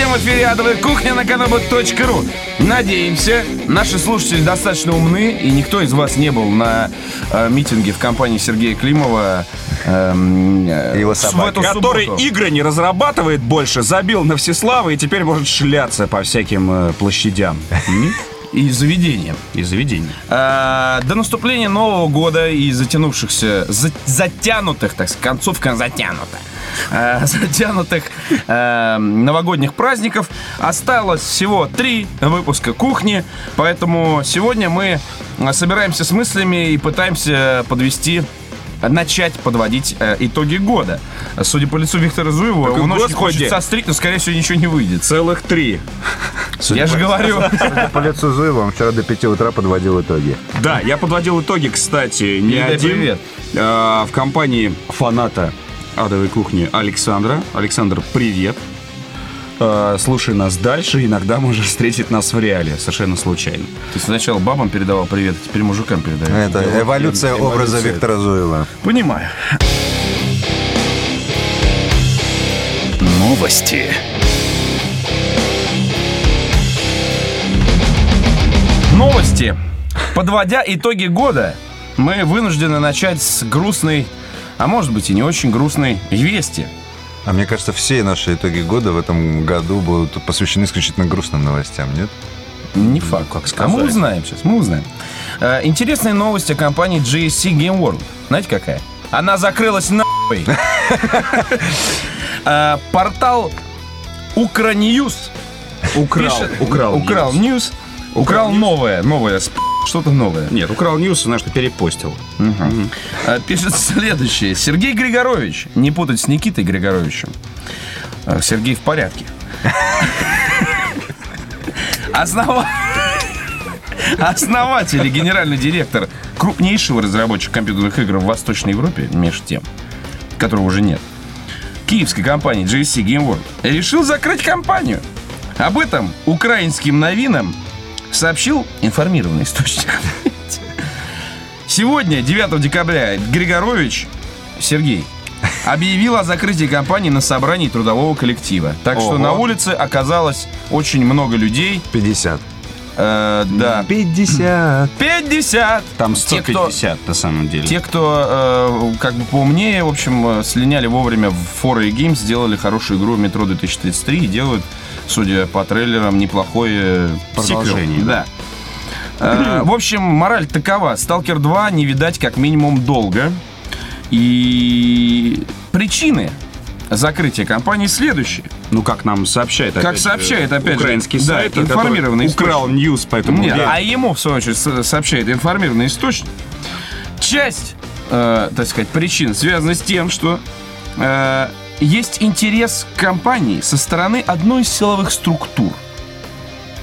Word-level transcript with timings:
всем 0.00 0.16
эфире 0.16 0.46
«Адовая 0.46 0.76
кухня» 0.76 1.12
на 1.12 1.24
kanobu.ru. 1.24 2.26
Надеемся, 2.58 3.44
наши 3.68 3.98
слушатели 3.98 4.40
достаточно 4.40 4.96
умны, 4.96 5.32
и 5.32 5.50
никто 5.50 5.82
из 5.82 5.92
вас 5.92 6.16
не 6.16 6.32
был 6.32 6.48
на 6.48 6.90
э, 7.30 7.50
митинге 7.50 7.92
в 7.92 7.98
компании 7.98 8.38
Сергея 8.38 8.74
Климова 8.74 9.44
эм, 9.84 10.66
э, 10.66 10.98
Его 10.98 11.12
в 11.12 11.18
собаки. 11.18 11.50
эту 11.50 11.60
Который 11.60 12.06
субботу. 12.06 12.22
игры 12.22 12.50
не 12.50 12.62
разрабатывает 12.62 13.42
больше, 13.42 13.82
забил 13.82 14.24
на 14.24 14.38
Всеслава 14.38 14.88
и 14.88 14.96
теперь 14.96 15.22
может 15.22 15.46
шляться 15.46 16.06
по 16.06 16.22
всяким 16.22 16.70
э, 16.70 16.92
площадям? 16.94 17.58
И 18.52 18.68
заведением. 18.70 19.36
и 19.54 19.62
заведениям. 19.62 20.12
Э, 20.28 21.00
До 21.04 21.14
наступления 21.14 21.68
Нового 21.68 22.08
года 22.08 22.48
и 22.48 22.72
затянувшихся, 22.72 23.64
за- 23.68 23.92
затянутых, 24.06 24.94
так 24.94 25.08
сказать, 25.08 25.22
концовка 25.22 25.76
затянута, 25.76 26.38
э, 26.90 27.20
затянутых 27.26 28.04
э, 28.46 28.96
новогодних 28.98 29.74
праздников 29.74 30.28
осталось 30.58 31.20
всего 31.22 31.66
три 31.66 32.06
выпуска 32.20 32.72
кухни, 32.72 33.24
поэтому 33.56 34.22
сегодня 34.24 34.68
мы 34.68 34.98
собираемся 35.52 36.04
с 36.04 36.10
мыслями 36.10 36.70
и 36.70 36.78
пытаемся 36.78 37.64
подвести 37.68 38.22
начать 38.82 39.34
подводить 39.34 39.96
э, 39.98 40.16
итоги 40.20 40.56
года. 40.56 41.00
Судя 41.42 41.66
по 41.66 41.76
лицу 41.76 41.98
Виктора 41.98 42.30
Зуева, 42.30 42.72
Так, 42.72 42.82
он 42.82 42.92
очень 42.92 43.14
хочет 43.14 43.48
сострить, 43.50 43.86
но, 43.86 43.92
скорее 43.92 44.18
всего, 44.18 44.36
ничего 44.36 44.58
не 44.58 44.66
выйдет. 44.66 45.04
Целых 45.04 45.42
три. 45.42 45.80
Я 46.70 46.86
же 46.86 46.98
говорю. 46.98 47.40
Судя 47.58 47.90
по 47.92 47.98
лицу 47.98 48.32
Зуева, 48.32 48.60
он 48.60 48.72
вчера 48.72 48.92
до 48.92 49.02
5 49.02 49.24
утра 49.26 49.50
подводил 49.50 50.00
итоги. 50.00 50.36
Да, 50.62 50.80
я 50.80 50.96
подводил 50.96 51.40
итоги, 51.40 51.68
кстати, 51.68 52.38
не 52.40 52.52
Передай 52.52 52.74
один. 52.74 52.90
привет. 52.90 53.18
А, 53.56 54.06
в 54.06 54.12
компании 54.12 54.72
фаната 54.88 55.52
адовой 55.96 56.28
кухни 56.28 56.68
Александра. 56.72 57.42
Александр, 57.54 58.02
привет. 58.12 58.56
А, 59.62 59.98
слушай 59.98 60.34
нас 60.34 60.56
дальше, 60.56 61.04
иногда 61.04 61.38
можешь 61.38 61.66
встретить 61.66 62.10
нас 62.10 62.32
в 62.32 62.40
реале, 62.40 62.76
совершенно 62.78 63.14
случайно. 63.14 63.66
Ты 63.92 64.00
сначала 64.00 64.38
бабам 64.38 64.70
передавал 64.70 65.04
привет, 65.04 65.34
а 65.38 65.48
теперь 65.48 65.62
мужикам 65.62 66.00
передаешь. 66.00 66.32
Это 66.32 66.80
эволюция 66.80 67.34
образа 67.34 67.76
эволюция. 67.76 67.92
Виктора 67.92 68.16
Зуева. 68.16 68.66
Понимаю. 68.82 69.28
Новости. 73.18 73.84
Новости. 78.94 79.54
Подводя 80.14 80.62
итоги 80.66 81.04
года, 81.04 81.54
мы 81.98 82.24
вынуждены 82.24 82.78
начать 82.78 83.20
с 83.20 83.42
грустной, 83.42 84.06
а 84.56 84.66
может 84.66 84.90
быть 84.90 85.10
и 85.10 85.14
не 85.14 85.22
очень 85.22 85.50
грустной 85.50 85.98
вести. 86.10 86.66
А 87.26 87.32
мне 87.32 87.46
кажется, 87.46 87.72
все 87.72 88.02
наши 88.02 88.34
итоги 88.34 88.60
года 88.60 88.92
в 88.92 88.98
этом 88.98 89.44
году 89.44 89.80
будут 89.80 90.22
посвящены 90.24 90.64
исключительно 90.64 91.06
грустным 91.06 91.44
новостям, 91.44 91.92
нет? 91.94 92.08
Не 92.74 93.00
факт. 93.00 93.26
как 93.30 93.44
А 93.58 93.68
мы 93.68 93.84
узнаем 93.84 94.24
сейчас, 94.24 94.44
мы 94.44 94.56
узнаем. 94.56 94.84
Э, 95.40 95.60
Интересная 95.64 96.14
новость 96.14 96.50
о 96.50 96.54
компании 96.54 97.00
GSC 97.00 97.52
Game 97.52 97.78
World. 97.78 98.00
Знаете 98.28 98.48
какая? 98.48 98.80
Она 99.10 99.36
закрылась 99.36 99.90
нахуй. 99.90 100.46
Э, 102.46 102.78
Портал 102.92 103.52
Укро 104.34 104.82
News 104.82 105.30
Украл, 105.96 106.32
украл. 106.60 106.94
Украл 106.96 107.32
News. 107.32 107.38
News. 107.38 107.72
Украл 108.14 108.50
новое, 108.50 109.02
новое, 109.02 109.40
что-то 109.86 110.10
новое. 110.10 110.48
Нет, 110.50 110.70
украл 110.70 110.98
News, 110.98 111.22
знаешь, 111.22 111.40
что 111.42 111.50
перепостил. 111.50 112.14
А, 113.26 113.40
Пишет 113.40 113.74
следующее. 113.74 114.54
Сергей 114.54 114.92
Григорович. 114.94 115.66
Не 115.74 115.90
путать 115.90 116.20
с 116.20 116.28
Никитой 116.28 116.64
Григоровичем. 116.64 117.28
А, 118.26 118.40
Сергей 118.42 118.74
в 118.74 118.80
порядке. 118.80 119.24
Основа- 122.12 122.66
Основатель 124.18 125.06
и 125.06 125.10
генеральный 125.10 125.56
директор 125.56 126.08
крупнейшего 126.38 127.02
разработчика 127.02 127.54
компьютерных 127.54 127.98
игр 127.98 128.18
в 128.18 128.24
Восточной 128.24 128.70
Европе, 128.72 129.08
между 129.12 129.44
тем, 129.46 129.62
которого 130.38 130.64
уже 130.64 130.80
нет, 130.80 131.00
киевской 131.86 132.22
компании 132.22 132.64
GSC 132.64 133.02
Game 133.04 133.26
World, 133.28 133.42
решил 133.62 134.02
закрыть 134.02 134.42
компанию. 134.42 135.00
Об 135.58 135.78
этом 135.78 136.10
украинским 136.26 136.98
новинам 136.98 137.54
сообщил 138.12 138.66
информированный 138.82 139.44
источник. 139.44 139.88
Сегодня, 141.66 142.20
9 142.22 142.60
декабря, 142.60 143.16
Григорович 143.16 144.06
Сергей 144.58 145.04
объявил 145.64 146.16
о 146.16 146.24
закрытии 146.24 146.66
компании 146.66 147.10
на 147.10 147.20
собрании 147.20 147.68
трудового 147.68 148.14
коллектива. 148.14 148.74
Так 148.84 148.98
что 148.98 149.10
Ого. 149.10 149.18
на 149.18 149.32
улице 149.32 149.68
оказалось 149.68 150.48
очень 150.70 151.04
много 151.04 151.36
людей. 151.36 151.80
50. 151.92 152.40
Э, 152.96 153.44
да. 153.48 153.84
50. 153.88 154.90
50! 154.98 155.84
Там 155.96 156.14
Те, 156.14 156.42
кто- 156.42 156.70
150 156.70 156.98
на 157.08 157.14
самом 157.14 157.48
деле. 157.48 157.66
Те, 157.66 157.80
кто 157.80 158.92
э, 158.92 158.94
как 158.98 159.14
бы 159.14 159.24
поумнее, 159.24 159.84
в 159.84 159.88
общем, 159.88 160.40
э, 160.40 160.44
слиняли 160.44 160.86
вовремя 160.88 161.30
в 161.30 161.36
4A 161.62 161.90
Games, 161.92 162.16
сделали 162.16 162.56
хорошую 162.56 162.98
игру 162.98 163.16
Метро 163.16 163.46
2033 163.46 164.24
и 164.24 164.26
делают, 164.26 164.62
судя 165.10 165.46
по 165.46 165.64
трейлерам, 165.64 166.18
неплохое 166.18 167.10
Продолжение, 167.34 167.98
сиквел. 167.98 168.06
Да. 168.06 168.26
Э, 169.18 169.62
В 169.64 169.72
общем, 169.72 170.02
мораль 170.02 170.46
такова. 170.46 170.96
Сталкер 170.96 171.38
2 171.38 171.70
не 171.72 171.84
видать 171.84 172.18
как 172.18 172.36
минимум 172.36 172.82
долго. 172.84 173.32
И 174.10 175.44
причины 175.72 176.30
закрытия 176.88 177.44
компании 177.46 177.86
следующие. 177.86 178.44
Ну, 178.70 178.82
как 178.82 179.04
нам 179.04 179.24
сообщает, 179.26 179.74
Как 179.74 179.84
опять 179.84 179.96
же, 179.98 180.02
сообщает, 180.02 180.52
опять 180.52 180.74
же, 180.74 180.80
украинский 180.84 181.18
да, 181.20 181.24
сайт, 181.24 181.52
который 181.52 181.66
информированный 181.66 182.26
украл 182.26 182.68
News, 182.68 183.06
поэтому... 183.08 183.42
Нет, 183.42 183.60
а 183.64 183.80
ему, 183.80 184.14
в 184.14 184.18
свою 184.20 184.38
очередь, 184.38 184.56
со- 184.56 184.82
сообщает 184.82 185.28
информированный 185.28 185.86
источник. 185.86 186.28
Часть, 187.20 187.76
э, 188.10 188.50
так 188.56 188.66
сказать, 188.66 188.88
причин 188.88 189.34
связана 189.34 189.74
с 189.74 189.80
тем, 189.80 190.10
что 190.10 190.40
э, 190.96 191.48
есть 191.80 192.18
интерес 192.22 192.86
компании 192.96 193.60
со 193.60 193.76
стороны 193.76 194.22
одной 194.26 194.62
из 194.62 194.68
силовых 194.68 195.10
структур, 195.10 195.72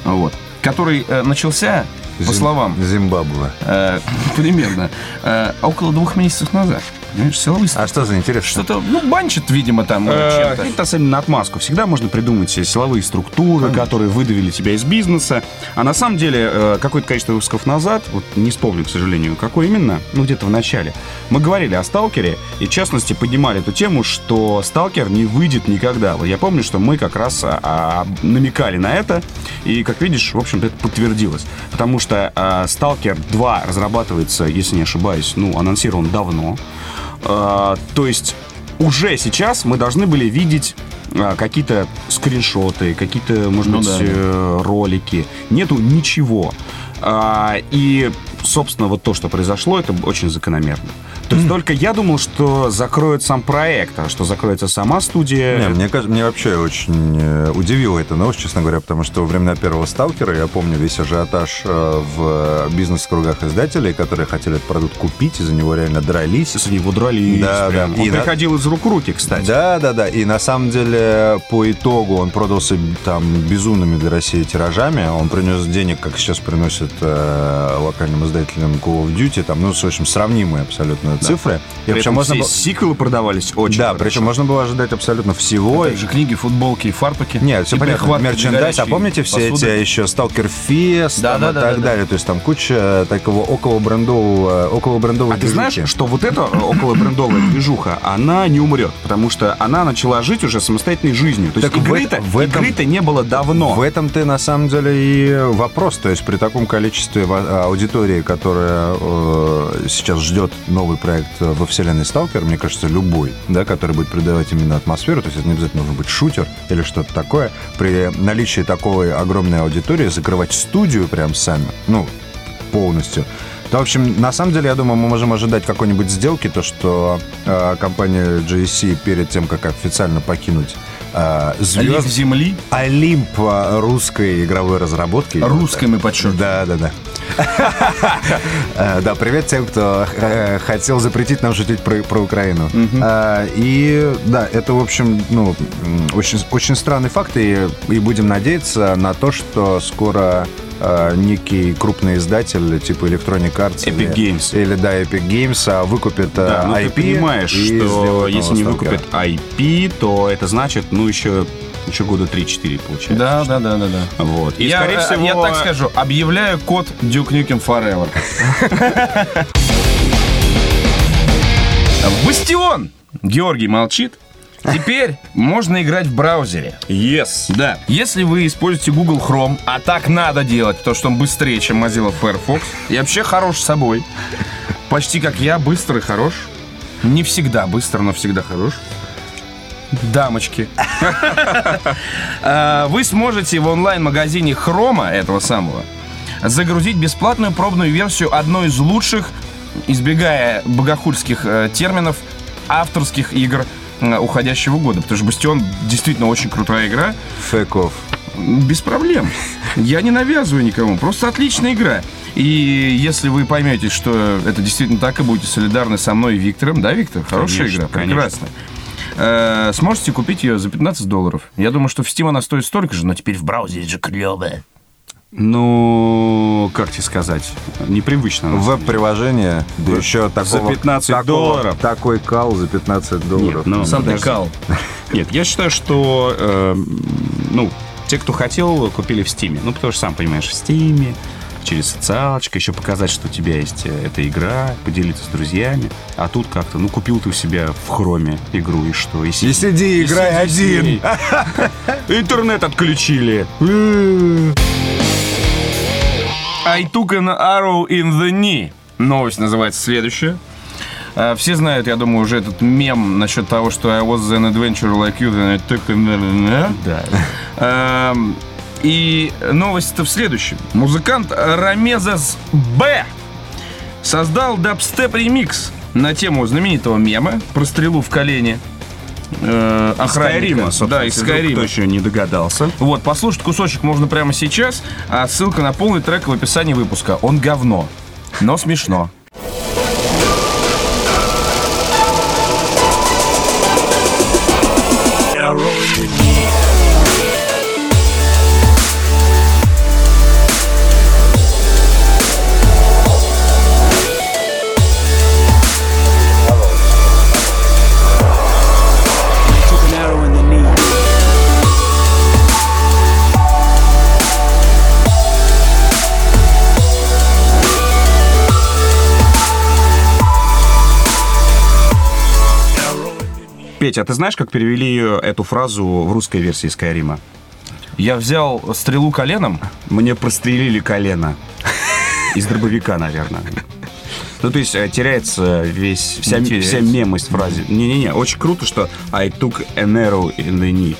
вот, 0.03 0.33
который 0.61 1.05
э, 1.07 1.21
начался, 1.23 1.85
по 2.17 2.23
Зим- 2.23 2.33
словам, 2.33 2.75
Зимбабве. 2.83 3.51
э, 3.61 3.99
примерно, 4.35 4.89
э, 5.23 5.53
около 5.61 5.91
двух 5.93 6.15
месяцев 6.15 6.53
назад. 6.53 6.81
Понимаешь, 7.17 7.39
силовые 7.39 7.69
А 7.75 7.87
что 7.87 8.05
за 8.05 8.15
интерес? 8.15 8.43
Что-то, 8.43 8.79
ну, 8.79 9.01
банчит, 9.09 9.49
видимо, 9.49 9.85
там 9.85 10.07
Э, 10.07 10.55
чем-то. 10.55 10.63
Это 10.63 10.83
особенно 10.83 11.17
отмазку. 11.17 11.57
Всегда 11.59 11.87
можно 11.87 12.07
придумать 12.09 12.49
себе 12.49 12.63
силовые 12.63 13.01
структуры, 13.01 13.71
которые 13.71 14.09
выдавили 14.09 14.51
тебя 14.51 14.73
из 14.73 14.83
бизнеса. 14.83 15.43
А 15.75 15.83
на 15.83 15.93
самом 15.93 16.17
деле, 16.17 16.49
э, 16.51 16.77
какое-то 16.79 17.07
количество 17.07 17.33
выпусков 17.33 17.65
назад, 17.65 18.03
вот 18.11 18.23
не 18.35 18.51
вспомню, 18.51 18.85
к 18.85 18.89
сожалению, 18.89 19.35
какой 19.35 19.67
именно, 19.67 19.99
ну 20.13 20.23
где-то 20.23 20.45
в 20.45 20.49
начале, 20.51 20.93
мы 21.31 21.39
говорили 21.39 21.73
о 21.73 21.83
Сталкере 21.83 22.37
и, 22.59 22.67
в 22.67 22.69
частности, 22.69 23.13
поднимали 23.13 23.59
эту 23.59 23.71
тему, 23.71 24.03
что 24.03 24.61
Сталкер 24.61 25.09
не 25.09 25.25
выйдет 25.25 25.67
никогда. 25.67 26.17
Вот 26.17 26.25
я 26.25 26.37
помню, 26.37 26.63
что 26.63 26.77
мы 26.77 26.97
как 26.97 27.15
раз 27.15 27.43
а, 27.43 27.59
а, 27.63 28.07
намекали 28.21 28.77
на 28.77 28.93
это, 28.93 29.23
и, 29.65 29.83
как 29.83 30.01
видишь, 30.01 30.33
в 30.33 30.37
общем-то, 30.37 30.67
это 30.67 30.75
подтвердилось. 30.77 31.45
Потому 31.71 31.97
что 31.99 32.31
а, 32.35 32.67
Сталкер 32.67 33.17
2 33.31 33.63
разрабатывается, 33.67 34.45
если 34.45 34.75
не 34.75 34.83
ошибаюсь, 34.83 35.33
ну, 35.35 35.57
анонсирован 35.57 36.09
давно. 36.09 36.57
А, 37.23 37.77
то 37.95 38.07
есть 38.07 38.35
уже 38.79 39.17
сейчас 39.17 39.65
мы 39.65 39.77
должны 39.77 40.07
были 40.07 40.25
видеть 40.25 40.75
а, 41.15 41.35
какие-то 41.35 41.87
скриншоты, 42.09 42.93
какие-то, 42.93 43.49
может 43.49 43.71
Ну 43.71 43.79
быть, 43.79 43.87
да. 43.87 43.97
э, 43.99 44.61
ролики. 44.63 45.25
Нету 45.49 45.75
ничего. 45.77 46.53
А, 47.01 47.57
и, 47.71 48.11
собственно, 48.43 48.87
вот 48.87 49.03
то, 49.03 49.13
что 49.13 49.29
произошло, 49.29 49.79
это 49.79 49.93
очень 50.03 50.29
закономерно. 50.29 50.89
То 51.29 51.35
есть 51.35 51.47
только 51.47 51.73
я 51.73 51.93
думал, 51.93 52.17
что 52.17 52.69
закроют 52.69 53.21
сам 53.21 53.41
проект, 53.41 53.99
а 53.99 54.07
что 54.09 54.23
закроется 54.23 54.67
сама 54.67 55.01
студия. 55.01 55.59
Не, 55.59 55.69
мне, 55.69 55.89
кажется, 55.89 56.09
мне 56.11 56.23
вообще 56.23 56.55
очень 56.57 57.17
э, 57.21 57.51
удивила 57.53 57.99
эта 57.99 58.15
новость, 58.15 58.39
честно 58.39 58.61
говоря, 58.61 58.79
потому 58.79 59.03
что 59.03 59.21
во 59.21 59.27
времена 59.27 59.55
первого 59.55 59.85
«Сталкера» 59.85 60.35
я 60.37 60.47
помню 60.47 60.77
весь 60.77 60.99
ажиотаж 60.99 61.63
э, 61.65 62.01
в 62.15 62.69
бизнес-кругах 62.73 63.43
издателей, 63.43 63.93
которые 63.93 64.25
хотели 64.25 64.55
этот 64.55 64.67
продукт 64.67 64.97
купить, 64.97 65.39
и 65.41 65.43
за 65.43 65.53
него 65.53 65.75
реально 65.75 66.01
дрались. 66.01 66.53
За 66.53 66.71
него 66.71 66.91
дрались. 66.91 67.41
Да, 67.41 67.67
прям. 67.69 67.93
да. 67.93 68.01
Он 68.01 68.07
И 68.07 68.09
на- 68.09 68.17
приходил 68.19 68.55
из 68.55 68.65
рук 68.65 68.85
в 68.85 68.89
руки, 68.89 69.11
кстати. 69.11 69.45
Да, 69.45 69.79
да, 69.79 69.91
да. 69.93 70.07
И 70.07 70.23
на 70.23 70.39
самом 70.39 70.69
деле 70.69 71.39
по 71.49 71.69
итогу 71.69 72.15
он 72.15 72.29
продался 72.29 72.77
там 73.03 73.23
безумными 73.41 73.97
для 73.97 74.09
России 74.09 74.43
тиражами. 74.43 75.07
Он 75.09 75.27
принес 75.27 75.65
денег, 75.65 75.99
как 75.99 76.17
сейчас 76.17 76.39
приносит 76.39 76.91
э, 77.01 77.77
локальным 77.79 78.23
издателем 78.25 78.73
Call 78.75 79.05
of 79.05 79.13
Duty, 79.15 79.43
там, 79.43 79.61
ну, 79.61 79.73
в 79.73 79.83
общем, 79.83 80.05
сравнимые 80.05 80.61
абсолютно 80.61 81.16
цифры. 81.17 81.55
И 81.55 81.91
При 81.91 81.93
причем 81.93 82.01
этом 82.01 82.13
можно 82.15 82.33
все 82.35 82.43
было... 82.43 82.49
сиквелы 82.51 82.95
продавались 82.95 83.53
очень 83.55 83.77
Да, 83.79 83.87
хорошо. 83.87 84.03
причем 84.03 84.23
можно 84.23 84.43
было 84.45 84.63
ожидать 84.63 84.91
абсолютно 84.93 85.33
всего. 85.33 85.85
Также 85.85 86.07
книги, 86.07 86.35
футболки 86.35 86.87
и 86.87 86.91
фарпаки. 86.91 87.37
Нет, 87.41 87.67
все 87.67 87.75
И 87.75 87.79
понятно. 87.79 88.17
Мерчендайз. 88.17 88.79
А 88.79 88.85
помните 88.85 89.23
все 89.23 89.49
посуды? 89.51 89.67
эти 89.71 89.79
еще 89.81 90.03
Stalker 90.03 90.49
Fest 90.67 91.21
Да, 91.21 91.37
да, 91.37 91.49
и 91.49 91.53
да, 91.53 91.61
так 91.61 91.75
да, 91.77 91.81
далее? 91.81 92.05
То 92.05 92.13
есть 92.13 92.25
там 92.25 92.39
куча 92.39 93.05
такого 93.09 93.43
около 93.43 93.79
брендового, 93.79 94.67
около 94.67 94.99
брендового 94.99 95.35
А 95.35 95.37
ты 95.37 95.47
знаешь, 95.47 95.77
что 95.85 96.05
вот 96.05 96.23
эта 96.23 96.43
около 96.43 96.93
брендовая 96.95 97.41
движуха, 97.49 97.99
она 98.03 98.47
не 98.47 98.59
умрет, 98.59 98.91
потому 99.03 99.29
что 99.29 99.55
она 99.59 99.83
начала 99.83 100.21
жить 100.21 100.43
уже 100.43 100.59
самостоятельной 100.61 101.13
жизнью. 101.13 101.51
То 101.51 101.59
есть 101.59 101.71
Так 101.73 101.81
в 101.81 101.85
игры-то, 101.85 102.17
это- 102.17 102.25
в 102.25 102.37
этом- 102.37 102.61
игры-то 102.63 102.85
не 102.85 103.01
было 103.01 103.23
давно. 103.23 103.73
В 103.73 103.81
этом-то 103.81 104.23
на 104.25 104.37
самом 104.37 104.67
деле 104.69 104.91
и 104.95 105.37
вопрос. 105.53 105.97
То 105.97 106.09
есть 106.09 106.23
при 106.23 106.37
таком 106.37 106.65
количестве 106.65 107.23
аудитории, 107.25 108.21
которая 108.21 108.95
э, 108.99 109.85
сейчас 109.89 110.19
ждет 110.19 110.51
новый 110.67 110.97
проект 111.07 111.41
э, 111.41 111.53
во 111.53 111.65
вселенной 111.65 112.03
Сталкер, 112.03 112.41
мне 112.41 112.57
кажется, 112.57 112.87
любой, 112.87 113.31
да, 113.47 113.63
который 113.63 113.95
будет 113.95 114.09
придавать 114.09 114.51
именно 114.51 114.75
атмосферу, 114.75 115.21
то 115.21 115.29
есть 115.29 115.39
это 115.39 115.47
не 115.47 115.53
обязательно 115.53 115.83
должен 115.83 115.95
быть 115.95 116.09
шутер 116.09 116.45
или 116.69 116.81
что-то 116.81 117.13
такое, 117.13 117.49
при 117.77 118.11
наличии 118.17 118.59
такой 118.59 119.13
огромной 119.13 119.61
аудитории 119.61 120.09
закрывать 120.09 120.51
студию 120.51 121.07
прям 121.07 121.33
сами, 121.33 121.67
ну, 121.87 122.05
полностью. 122.73 123.23
То, 123.71 123.77
в 123.77 123.81
общем, 123.83 124.19
на 124.19 124.33
самом 124.33 124.51
деле, 124.51 124.67
я 124.67 124.75
думаю, 124.75 124.97
мы 124.97 125.07
можем 125.07 125.31
ожидать 125.31 125.65
какой-нибудь 125.65 126.09
сделки, 126.09 126.49
то, 126.49 126.61
что 126.61 127.21
э, 127.45 127.77
компания 127.79 128.39
GSC 128.39 128.97
перед 129.05 129.29
тем, 129.29 129.47
как 129.47 129.65
официально 129.65 130.19
покинуть 130.19 130.75
э, 131.17 131.53
Лик 131.59 131.67
звезд, 131.67 132.07
земли. 132.07 132.55
Олимп 132.69 133.29
э, 133.37 133.79
русской 133.79 134.45
игровой 134.45 134.77
разработки. 134.77 135.39
Русской 135.39 135.87
мы 135.87 135.99
подчеркиваем. 135.99 136.37
Да, 136.37 136.65
да, 136.65 136.77
да. 136.77 136.91
Э, 138.75 139.01
Да, 139.07 139.15
привет 139.15 139.47
тем, 139.47 139.65
кто 139.65 140.05
э, 140.15 140.59
хотел 140.59 140.99
запретить 140.99 141.41
нам 141.41 141.53
шутить 141.53 141.79
про, 141.81 142.03
про 142.03 142.19
Украину. 142.19 142.69
И 143.55 144.13
да, 144.25 144.47
это, 144.51 144.73
в 144.73 144.81
общем, 144.81 145.21
ну, 145.29 145.55
очень, 146.13 146.43
очень 146.51 146.75
странный 146.75 147.09
факт, 147.09 147.31
и, 147.35 147.67
и 147.87 147.99
будем 147.99 148.27
надеяться 148.27 148.95
на 148.95 149.13
то, 149.13 149.31
что 149.31 149.79
скоро 149.79 150.47
э, 150.79 151.13
некий 151.15 151.73
крупный 151.73 152.15
издатель 152.15 152.79
типа 152.79 153.05
Electronic 153.05 153.55
Arts 153.55 153.85
Epic 153.85 154.15
или, 154.15 154.31
Games. 154.33 154.59
или 154.59 154.75
да, 154.75 155.01
Epic 155.01 155.27
Games 155.27 155.63
а, 155.67 155.83
выкупит 155.83 156.29
э, 156.37 156.47
Да, 156.47 156.63
ну 156.67 156.75
IP 156.75 156.89
ты 156.89 157.01
понимаешь, 157.01 157.49
что 157.51 158.27
если 158.27 158.53
не 158.53 158.63
выкупят 158.63 159.03
IP, 159.11 159.93
то 159.99 160.29
это 160.29 160.47
значит, 160.47 160.85
ну, 160.91 161.07
еще, 161.07 161.45
еще 161.87 162.03
года 162.03 162.25
3-4 162.25 162.79
получается. 162.85 163.13
Да, 163.13 163.43
да, 163.45 163.59
да, 163.59 163.77
да, 163.77 163.87
да. 163.87 164.23
Вот. 164.23 164.55
И, 164.57 164.65
я, 164.65 164.79
скорее 164.81 164.97
э, 164.97 164.99
всего... 165.01 165.25
я 165.25 165.33
так 165.35 165.55
скажу, 165.55 165.91
объявляю 165.95 166.59
код 166.59 166.87
Duke 167.01 167.29
Nukem 167.29 167.63
Forever. 167.63 168.07
Бастион! 172.25 172.91
Георгий 173.23 173.67
молчит. 173.67 174.13
Теперь 174.73 175.15
можно 175.33 175.81
играть 175.81 176.07
в 176.07 176.15
браузере. 176.15 176.77
Yes. 176.87 177.45
Да. 177.55 177.79
Если 177.87 178.23
вы 178.23 178.45
используете 178.45 178.91
Google 178.91 179.17
Chrome, 179.17 179.59
а 179.65 179.79
так 179.79 180.09
надо 180.09 180.43
делать, 180.43 180.77
потому 180.77 180.95
что 180.95 181.07
он 181.07 181.17
быстрее, 181.17 181.59
чем 181.59 181.83
Mozilla 181.83 182.11
Firefox, 182.11 182.63
и 182.89 182.97
вообще 182.97 183.23
хорош 183.23 183.59
собой, 183.59 184.03
почти 184.89 185.19
как 185.19 185.39
я, 185.39 185.57
быстро 185.59 185.99
и 185.99 186.01
хорош. 186.01 186.33
Не 187.03 187.23
всегда 187.23 187.67
быстро, 187.67 188.01
но 188.01 188.11
всегда 188.13 188.41
хорош. 188.41 188.73
Дамочки. 190.13 190.67
А, 192.41 192.87
Вы 192.87 193.03
сможете 193.03 193.59
в 193.59 193.67
онлайн-магазине 193.67 194.53
Хрома, 194.53 195.07
этого 195.07 195.39
самого, 195.39 195.83
загрузить 196.43 196.97
бесплатную 196.97 197.51
пробную 197.51 197.91
версию 197.91 198.35
одной 198.35 198.67
из 198.67 198.77
лучших, 198.77 199.29
избегая 199.87 200.61
богохульских 200.65 201.45
э, 201.45 201.69
терминов, 201.73 202.17
авторских 202.67 203.33
игр 203.33 203.65
уходящего 204.01 204.77
года. 204.77 205.01
Потому 205.01 205.17
что 205.17 205.25
Бастион 205.25 205.63
действительно 205.83 206.27
очень 206.27 206.49
крутая 206.49 206.87
игра. 206.87 207.15
Off. 207.51 207.91
Без 208.37 208.81
проблем. 208.81 209.29
Я 209.75 210.01
не 210.01 210.11
навязываю 210.11 210.63
никому. 210.63 210.97
Просто 210.97 211.27
отличная 211.27 211.73
игра. 211.73 212.01
И 212.35 212.43
если 212.43 213.29
вы 213.29 213.45
поймете, 213.45 213.89
что 213.89 214.39
это 214.45 214.61
действительно 214.61 214.99
так, 214.99 215.19
и 215.19 215.23
будете 215.23 215.47
солидарны 215.47 215.97
со 215.97 216.13
мной 216.13 216.35
и 216.35 216.37
Виктором, 216.37 216.81
да, 216.81 216.93
Виктор? 216.93 217.23
Хорошая 217.23 217.65
Конечно, 217.65 217.81
игра, 217.81 217.87
прекрасно. 217.87 218.47
Э, 219.15 219.71
сможете 219.73 220.11
купить 220.11 220.43
ее 220.43 220.59
за 220.59 220.69
15 220.69 221.07
долларов. 221.07 221.41
Я 221.57 221.71
думаю, 221.71 221.89
что 221.89 222.03
в 222.03 222.07
Steam 222.07 222.29
она 222.29 222.41
стоит 222.41 222.65
столько 222.65 222.93
же, 222.93 223.05
но 223.05 223.15
теперь 223.15 223.35
в 223.35 223.43
браузере 223.43 223.87
же 223.87 223.97
клевая. 223.97 224.63
Ну, 225.31 226.71
как 226.73 226.89
тебе 226.89 227.03
сказать, 227.03 227.43
непривычно. 227.87 228.49
Веб-приложение, 228.55 229.65
да 229.77 229.91
еще 229.91 230.29
такого... 230.29 230.69
15 230.71 231.07
такого- 231.07 231.23
долларов. 231.25 231.77
Такой 231.81 232.19
кал 232.19 232.55
за 232.55 232.67
15 232.67 233.27
долларов. 233.27 233.65
ну, 233.65 233.85
Сам 233.85 234.03
ты 234.03 234.17
кал. 234.17 234.49
Нет, 235.11 235.31
я 235.31 235.43
считаю, 235.43 235.69
что, 235.69 236.33
э, 236.37 236.75
ну, 237.51 237.69
те, 238.07 238.17
кто 238.19 238.31
хотел, 238.31 238.89
купили 238.91 239.21
в 239.21 239.29
Стиме. 239.29 239.59
Ну, 239.63 239.73
потому 239.73 239.91
что, 239.91 240.01
сам 240.01 240.13
понимаешь, 240.13 240.47
в 240.47 240.53
Стиме, 240.53 241.13
через 241.63 241.87
социалочку, 241.87 242.57
еще 242.57 242.71
показать, 242.71 243.09
что 243.09 243.27
у 243.27 243.29
тебя 243.29 243.57
есть 243.57 243.81
э, 243.85 244.05
эта 244.05 244.25
игра, 244.25 244.73
поделиться 244.85 245.25
с 245.25 245.27
друзьями. 245.27 245.89
А 246.15 246.29
тут 246.29 246.47
как-то, 246.47 246.77
ну, 246.79 246.87
купил 246.87 247.19
ты 247.19 247.27
у 247.29 247.33
себя 247.33 247.67
в 247.85 247.89
хроме 247.89 248.39
игру, 248.53 248.85
и 248.85 248.93
что? 248.93 249.25
И, 249.25 249.29
И 249.29 249.31
сиди, 249.33 250.03
играй 250.05 250.47
сиди, 250.47 250.77
один. 250.77 250.85
сиди. 250.85 251.01
Интернет 252.19 252.63
отключили. 252.63 253.45
I 256.67 256.83
took 256.83 257.13
an 257.13 257.29
arrow 257.29 257.85
in 257.87 258.19
the 258.19 258.31
knee. 258.31 258.71
Новость 258.97 259.39
называется 259.39 259.81
следующая. 259.81 260.37
Э, 261.15 261.35
Все 261.37 261.55
знают, 261.55 261.87
я 261.87 261.95
думаю, 261.95 262.19
уже 262.23 262.37
этот 262.39 262.61
мем 262.61 263.19
насчет 263.19 263.47
того, 263.47 263.69
что 263.71 263.89
I 263.89 264.01
was 264.01 264.19
an 264.31 264.51
adventurer 264.51 264.93
like 264.93 265.19
you, 265.19 265.31
then 265.31 265.53
I 265.53 265.57
took 265.57 265.81
an... 265.87 266.75
Да. 266.85 267.03
Эм, 267.57 268.35
И 268.83 269.31
новость-то 269.51 270.03
в 270.03 270.09
следующем. 270.09 270.57
Музыкант 270.73 271.31
Rameses 271.31 272.37
B 272.77 273.05
создал 274.03 274.57
дабстеп-ремикс 274.57 275.71
на 275.93 276.13
тему 276.13 276.45
знаменитого 276.45 276.97
мема 276.97 277.39
про 277.53 277.65
стрелу 277.65 278.01
в 278.01 278.09
колене. 278.09 278.59
Э, 279.41 279.93
охранника. 279.97 280.71
Скайрима. 280.71 280.89
Да, 280.89 281.05
из 281.05 281.17
Скайрима. 281.17 281.53
Кто 281.53 281.63
еще 281.63 281.87
не 281.87 281.99
догадался. 281.99 282.69
Вот, 282.79 283.01
послушать 283.01 283.41
кусочек 283.41 283.83
можно 283.83 284.07
прямо 284.07 284.33
сейчас, 284.33 284.83
а 285.09 285.27
ссылка 285.27 285.61
на 285.61 285.73
полный 285.73 286.01
трек 286.01 286.27
в 286.27 286.31
описании 286.31 286.73
выпуска. 286.73 287.17
Он 287.21 287.39
говно, 287.39 287.87
но 288.41 288.57
смешно. 288.57 289.09
Петя, 323.87 324.01
а 324.01 324.03
ты 324.03 324.13
знаешь, 324.13 324.35
как 324.35 324.51
перевели 324.51 324.97
эту 324.97 325.43
фразу 325.43 325.85
в 325.85 326.11
русской 326.11 326.41
версии 326.41 326.67
Скайрима? 326.67 327.21
Я 327.97 328.17
взял 328.17 328.61
стрелу 328.75 329.11
коленом. 329.11 329.61
Мне 329.89 330.13
прострелили 330.13 330.79
колено. 330.79 331.37
Из 332.35 332.45
дробовика, 332.47 332.97
наверное. 332.97 333.43
Ну, 334.41 334.51
то 334.51 334.59
есть 334.59 334.75
э, 334.75 334.89
теряется 334.89 335.61
весь, 335.63 336.19
вся, 336.19 336.41
вся 336.43 336.81
мемость 336.81 337.29
фразы. 337.29 337.63
Не-не-не, 337.69 338.13
очень 338.13 338.39
круто, 338.39 338.65
что 338.65 338.89
I 339.13 339.29
took 339.29 339.65
an 339.77 339.93
arrow 339.93 340.35
in 340.35 340.59
the 340.59 340.73
knee. 340.73 340.97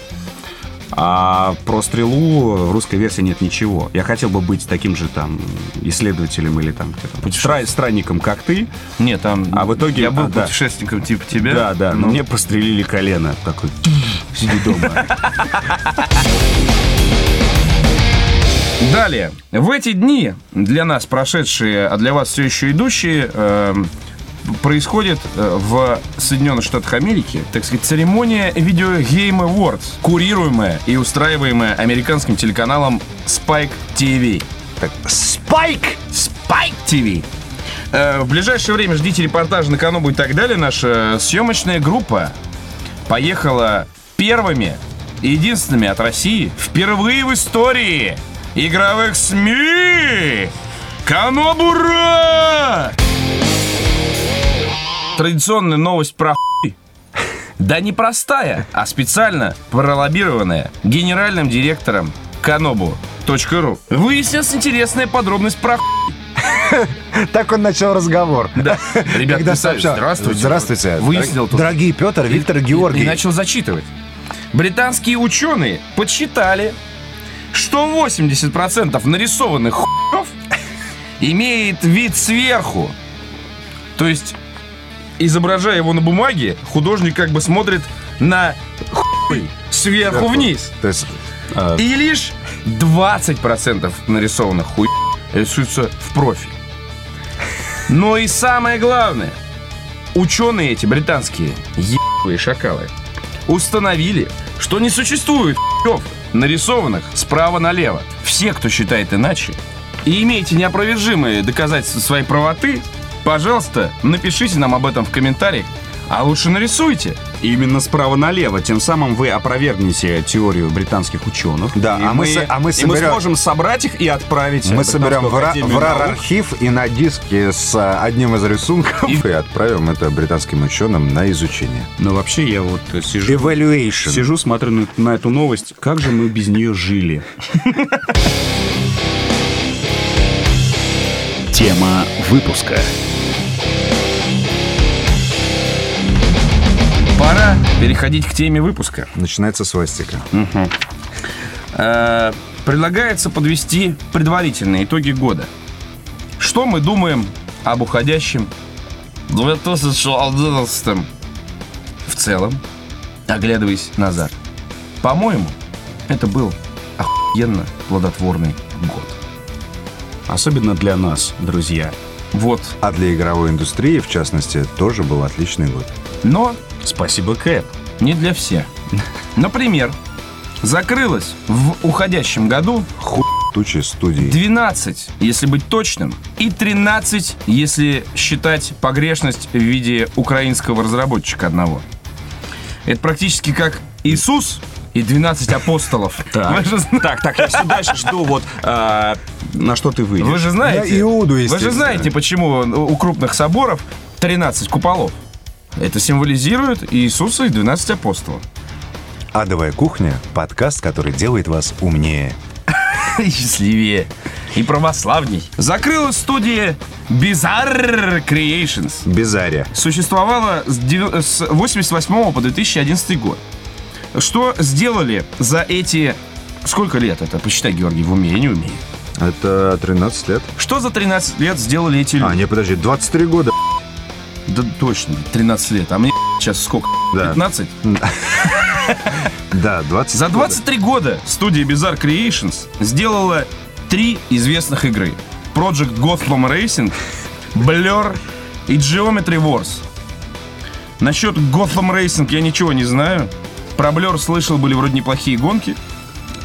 А 0.92 1.56
про 1.66 1.82
стрелу 1.82 2.56
в 2.56 2.72
русской 2.72 2.96
версии 2.96 3.22
нет 3.22 3.42
ничего. 3.42 3.92
Я 3.94 4.04
хотел 4.04 4.30
бы 4.30 4.42
быть 4.42 4.68
таким 4.68 4.96
же 4.96 5.08
там 5.08 5.40
исследователем 5.82 6.60
или 6.60 6.72
там, 6.72 6.94
стра- 7.26 7.66
странником, 7.68 8.20
как 8.20 8.42
ты. 8.42 8.68
Нет, 9.00 9.22
там... 9.22 9.46
А 9.52 9.66
в 9.66 9.76
итоге- 9.76 10.02
Я 10.04 10.12
был 10.12 10.24
а, 10.26 10.28
да. 10.30 10.42
путешественником 10.44 11.02
типа 11.02 11.24
тебя. 11.30 11.54
Да, 11.54 11.74
да, 11.74 11.94
но 11.94 12.08
мне 12.08 12.24
прострелили 12.24 12.84
колено. 12.84 13.36
Такой, 13.44 13.70
сиди 14.36 14.58
дома. 14.64 15.06
Далее. 18.94 19.32
В 19.52 19.72
эти 19.72 19.92
дни, 19.94 20.34
для 20.54 20.86
нас 20.86 21.06
прошедшие, 21.06 21.88
а 21.88 21.98
для 21.98 22.14
вас 22.14 22.30
все 22.30 22.44
еще 22.44 22.72
идущие, 22.72 23.30
эм, 23.34 23.88
происходит 24.62 25.20
э, 25.36 25.58
в 25.60 26.00
Соединенных 26.18 26.64
Штатах 26.64 26.94
Америки, 26.94 27.44
так 27.52 27.66
сказать, 27.66 27.86
церемония 27.86 28.52
Video 28.52 29.00
Game 29.02 29.40
Awards, 29.40 29.84
курируемая 30.02 30.80
и 30.86 30.98
устраиваемая 30.98 31.76
американским 31.76 32.36
телеканалом 32.36 33.02
Spike 33.26 33.72
TV. 33.96 34.44
Спайк! 35.08 35.98
Spike 36.12 36.74
TV. 36.86 37.24
Э, 37.92 38.20
в 38.22 38.28
ближайшее 38.28 38.76
время 38.76 38.96
ждите 38.96 39.24
репортажи 39.24 39.72
на 39.72 39.78
Канобу 39.78 40.10
и 40.10 40.14
так 40.14 40.36
далее. 40.36 40.58
Наша 40.58 41.18
съемочная 41.20 41.80
группа 41.80 42.32
поехала 43.08 43.88
первыми 44.18 44.76
и 45.22 45.30
единственными 45.30 45.88
от 45.88 46.00
России 46.00 46.52
впервые 46.58 47.26
в 47.26 47.34
истории 47.34 48.18
игровых 48.56 49.16
СМИ. 49.16 50.50
Канобура! 51.06 52.94
Традиционная 55.18 55.78
новость 55.78 56.16
про 56.16 56.36
хуй. 56.36 56.76
Да 57.60 57.80
не 57.80 57.92
простая, 57.92 58.68
а 58.72 58.86
специально 58.86 59.56
пролоббированная 59.72 60.70
генеральным 60.84 61.50
директором 61.50 62.12
Канобу.ру. 62.42 63.80
Выяснилась 63.90 64.54
интересная 64.54 65.08
подробность 65.08 65.58
про 65.58 65.78
хуй. 65.78 66.86
Так 67.34 67.52
он 67.52 67.64
начал 67.64 67.94
разговор. 67.96 68.50
Да. 68.56 68.78
Ребят, 69.18 69.38
Когда 69.38 69.56
сообщал- 69.56 69.96
здравствуйте. 69.96 70.40
Здравствуйте. 70.40 70.98
Выяснил 70.98 71.48
тут. 71.48 71.58
Дорогие 71.58 71.94
Петр, 71.94 72.26
Виктор, 72.28 72.58
И 72.58 72.62
Георгий. 72.62 73.04
начал 73.06 73.32
зачитывать. 73.32 73.86
Британские 74.54 75.18
ученые 75.18 75.82
подсчитали, 75.96 76.76
что 77.54 77.88
80% 77.88 79.04
нарисованных 79.06 79.74
хуев 79.74 80.28
имеет 81.22 81.84
вид 81.84 82.16
сверху. 82.16 82.92
То 83.98 84.08
есть, 84.08 84.36
изображая 85.20 85.78
его 85.78 85.94
на 85.94 86.02
бумаге, 86.02 86.58
художник 86.72 87.16
как 87.16 87.32
бы 87.32 87.42
смотрит 87.42 87.82
на 88.20 88.56
хуй 88.92 89.50
сверху 89.70 90.28
вниз. 90.28 90.72
То 90.82 90.88
есть, 90.88 91.06
И 91.80 91.96
лишь 91.96 92.34
20% 92.66 93.92
нарисованных 94.08 94.68
хуй 94.68 94.88
рисуются 95.34 95.90
в 95.90 96.14
профиль. 96.14 96.50
Но 97.90 98.18
и 98.18 98.28
самое 98.28 98.80
главное, 98.80 99.32
ученые 100.14 100.72
эти 100.72 100.86
британские, 100.86 101.54
ебаные 101.78 102.38
шакалы, 102.38 102.88
установили, 103.48 104.28
что 104.60 104.80
не 104.80 104.90
существует 104.90 105.58
хуев, 105.58 106.02
нарисованных 106.34 107.04
справа 107.14 107.60
налево. 107.60 108.02
Все, 108.24 108.54
кто 108.54 108.68
считает 108.68 109.14
иначе, 109.14 109.54
и 110.06 110.22
имеете 110.24 110.56
неопровержимые 110.56 111.44
доказательства 111.44 112.00
своей 112.00 112.24
правоты, 112.24 112.82
пожалуйста, 113.28 113.92
напишите 114.04 114.58
нам 114.58 114.74
об 114.74 114.86
этом 114.86 115.04
в 115.04 115.10
комментариях, 115.10 115.66
а 116.10 116.24
лучше 116.24 116.50
нарисуйте. 116.50 117.14
Именно 117.42 117.82
справа 117.82 118.16
налево. 118.16 118.62
Тем 118.62 118.80
самым 118.80 119.16
вы 119.16 119.30
опровергнете 119.30 120.24
теорию 120.26 120.70
британских 120.70 121.28
ученых. 121.28 121.74
Да, 121.76 122.00
И 122.00 122.04
а 122.04 122.14
мы 122.14 122.26
с- 122.26 122.38
а 122.48 122.60
мы 122.62 122.72
и 122.72 122.86
мы 122.86 122.96
соберем- 122.96 123.10
сможем 123.10 123.36
собрать 123.36 123.84
их 123.84 124.00
и 124.00 124.08
отправить 124.08 124.72
мы 124.72 124.86
соберем 124.86 125.26
в, 125.26 125.34
Британскую 125.36 125.42
ра- 125.44 125.46
академию 125.50 125.76
в 125.78 125.84
RAR 125.84 126.00
наук. 126.00 126.12
архив 126.14 126.62
и 126.62 126.70
на 126.70 126.88
диске 126.88 127.52
с 127.52 127.76
а, 127.76 128.02
одним 128.02 128.34
из 128.36 128.44
рисунков 128.46 129.26
и, 129.26 129.30
отправим 129.30 129.90
это 129.90 130.10
британским 130.10 130.64
ученым 130.64 131.14
на 131.14 131.30
изучение. 131.32 131.86
Но 132.00 132.14
вообще 132.14 132.50
я 132.50 132.62
вот 132.62 132.80
э, 132.94 133.02
сижу, 133.02 133.34
Evaluation. 133.34 134.10
сижу, 134.10 134.38
смотрю 134.38 134.72
на, 134.72 134.88
на 134.96 135.10
эту 135.16 135.30
новость. 135.30 135.74
Как 135.82 136.00
же 136.00 136.12
мы 136.12 136.30
без 136.30 136.48
нее 136.48 136.74
жили? 136.74 137.22
Тема 141.52 142.06
выпуска. 142.30 142.80
Пора 147.20 147.56
переходить 147.82 148.26
к 148.26 148.34
теме 148.34 148.62
выпуска. 148.62 149.08
Начинается 149.16 149.66
свастика. 149.66 150.20
Э, 151.74 152.32
Предлагается 152.68 153.30
подвести 153.30 153.96
предварительные 154.12 154.84
итоги 154.84 155.12
года. 155.12 155.46
Что 156.38 156.66
мы 156.66 156.82
думаем 156.82 157.26
об 157.64 157.82
уходящем 157.82 158.46
2011 159.30 160.98
в 162.08 162.16
целом, 162.16 162.54
оглядываясь 163.26 163.92
назад? 163.96 164.34
По-моему, 165.02 165.48
это 166.10 166.28
был 166.28 166.54
охуенно 166.98 167.66
плодотворный 167.88 168.54
год. 168.82 169.16
Особенно 170.28 170.76
для 170.76 170.98
нас, 170.98 171.34
друзья. 171.40 171.94
Вот. 172.34 172.62
А 172.82 172.92
для 172.92 173.14
игровой 173.14 173.50
индустрии, 173.50 174.00
в 174.00 174.10
частности, 174.10 174.66
тоже 174.78 175.04
был 175.04 175.24
отличный 175.24 175.68
год. 175.68 175.86
Но 176.24 176.56
Спасибо, 176.84 177.36
Кэп. 177.36 177.66
не 178.00 178.14
для 178.14 178.34
всех. 178.34 178.66
Например, 179.36 179.92
закрылась 180.62 181.34
в 181.48 181.76
уходящем 181.84 182.48
году 182.48 182.84
Тучи 183.54 183.80
студии. 183.80 184.30
12, 184.30 185.10
если 185.20 185.46
быть 185.48 185.66
точным, 185.66 186.14
и 186.38 186.52
13, 186.52 187.38
если 187.48 188.06
считать 188.16 188.74
погрешность 188.82 189.50
в 189.52 189.58
виде 189.58 190.08
украинского 190.16 190.84
разработчика 190.84 191.48
одного. 191.48 191.82
Это 192.86 193.00
практически 193.00 193.52
как 193.52 193.80
Иисус 194.04 194.62
и 194.98 195.04
12 195.04 195.54
апостолов. 195.54 196.20
Так, 196.32 196.66
так, 197.02 197.22
так, 197.22 197.38
я 197.40 197.48
все 197.48 197.64
дальше 197.64 197.96
жду, 197.96 198.24
вот 198.24 198.44
а, 198.64 199.16
на 199.54 199.76
что 199.76 199.92
ты 199.92 200.04
выйдешь. 200.04 200.28
вы 200.28 200.38
же 200.38 200.52
знаете, 200.52 201.00
Иуду, 201.00 201.36
вы 201.36 201.60
же 201.60 201.72
знаете, 201.72 202.12
почему 202.12 202.60
у 202.60 202.96
крупных 202.98 203.34
соборов 203.34 203.82
13 204.20 204.68
куполов. 204.70 205.12
Это 205.80 206.00
символизирует 206.00 206.92
Иисуса 206.94 207.46
и 207.46 207.50
12 207.50 207.92
апостолов. 207.92 208.42
Адовая 209.32 209.72
кухня– 209.72 210.14
подкаст, 210.34 210.82
который 210.82 211.12
делает 211.12 211.48
вас 211.48 211.74
умнее. 211.82 212.34
И 213.20 213.30
счастливее. 213.30 214.08
И 214.56 214.64
православней. 214.64 215.44
Закрылась 215.58 216.18
студия 216.18 216.76
Bizarre 217.10 218.26
Creations. 218.26 218.94
Безаря. 219.06 219.68
существовала 219.74 220.64
с 220.66 221.46
88 221.48 222.32
по 222.32 222.42
2011 222.42 223.20
год. 223.20 223.38
Что 224.20 224.56
сделали 224.58 225.26
за 225.40 225.62
эти... 225.62 226.16
Сколько 226.66 226.98
лет 226.98 227.22
это? 227.22 227.40
Посчитай, 227.40 227.72
Георгий, 227.72 228.04
в 228.04 228.12
уме, 228.12 228.30
я 228.30 228.40
не 228.40 228.50
умею. 228.50 228.72
Это 229.20 229.78
13 229.82 230.28
лет. 230.30 230.42
Что 230.58 230.80
за 230.80 230.90
13 230.90 231.40
лет 231.40 231.58
сделали 231.60 232.00
эти 232.00 232.18
люди? 232.18 232.30
А, 232.30 232.36
не, 232.36 232.46
подожди, 232.48 232.76
23 232.76 233.26
года. 233.26 233.52
Да 234.48 234.64
точно, 234.80 235.16
13 235.34 235.72
лет. 235.72 235.92
А 235.92 235.98
мне 235.98 236.12
сейчас 236.40 236.62
сколько? 236.62 236.88
Да. 237.14 237.30
15? 237.30 237.68
Да, 239.52 239.82
20 239.84 240.16
За 240.18 240.30
23 240.30 240.78
года 240.78 241.20
студия 241.26 241.66
Bizarre 241.66 242.00
Creations 242.00 242.68
сделала 242.80 243.46
три 243.90 244.18
известных 244.30 244.86
игры. 244.86 245.14
Project 245.54 245.98
Gotham 245.98 246.50
Racing, 246.50 246.94
Blur 247.56 248.18
и 248.68 248.78
Geometry 248.78 249.42
Wars. 249.42 249.82
Насчет 251.00 251.36
Gotham 251.38 251.92
Racing 251.92 252.32
я 252.32 252.40
ничего 252.42 252.72
не 252.72 252.86
знаю. 252.86 253.28
Про 253.78 253.90
Blur 253.90 254.18
слышал, 254.18 254.58
были 254.58 254.74
вроде 254.74 254.94
неплохие 254.94 255.38
гонки. 255.38 255.76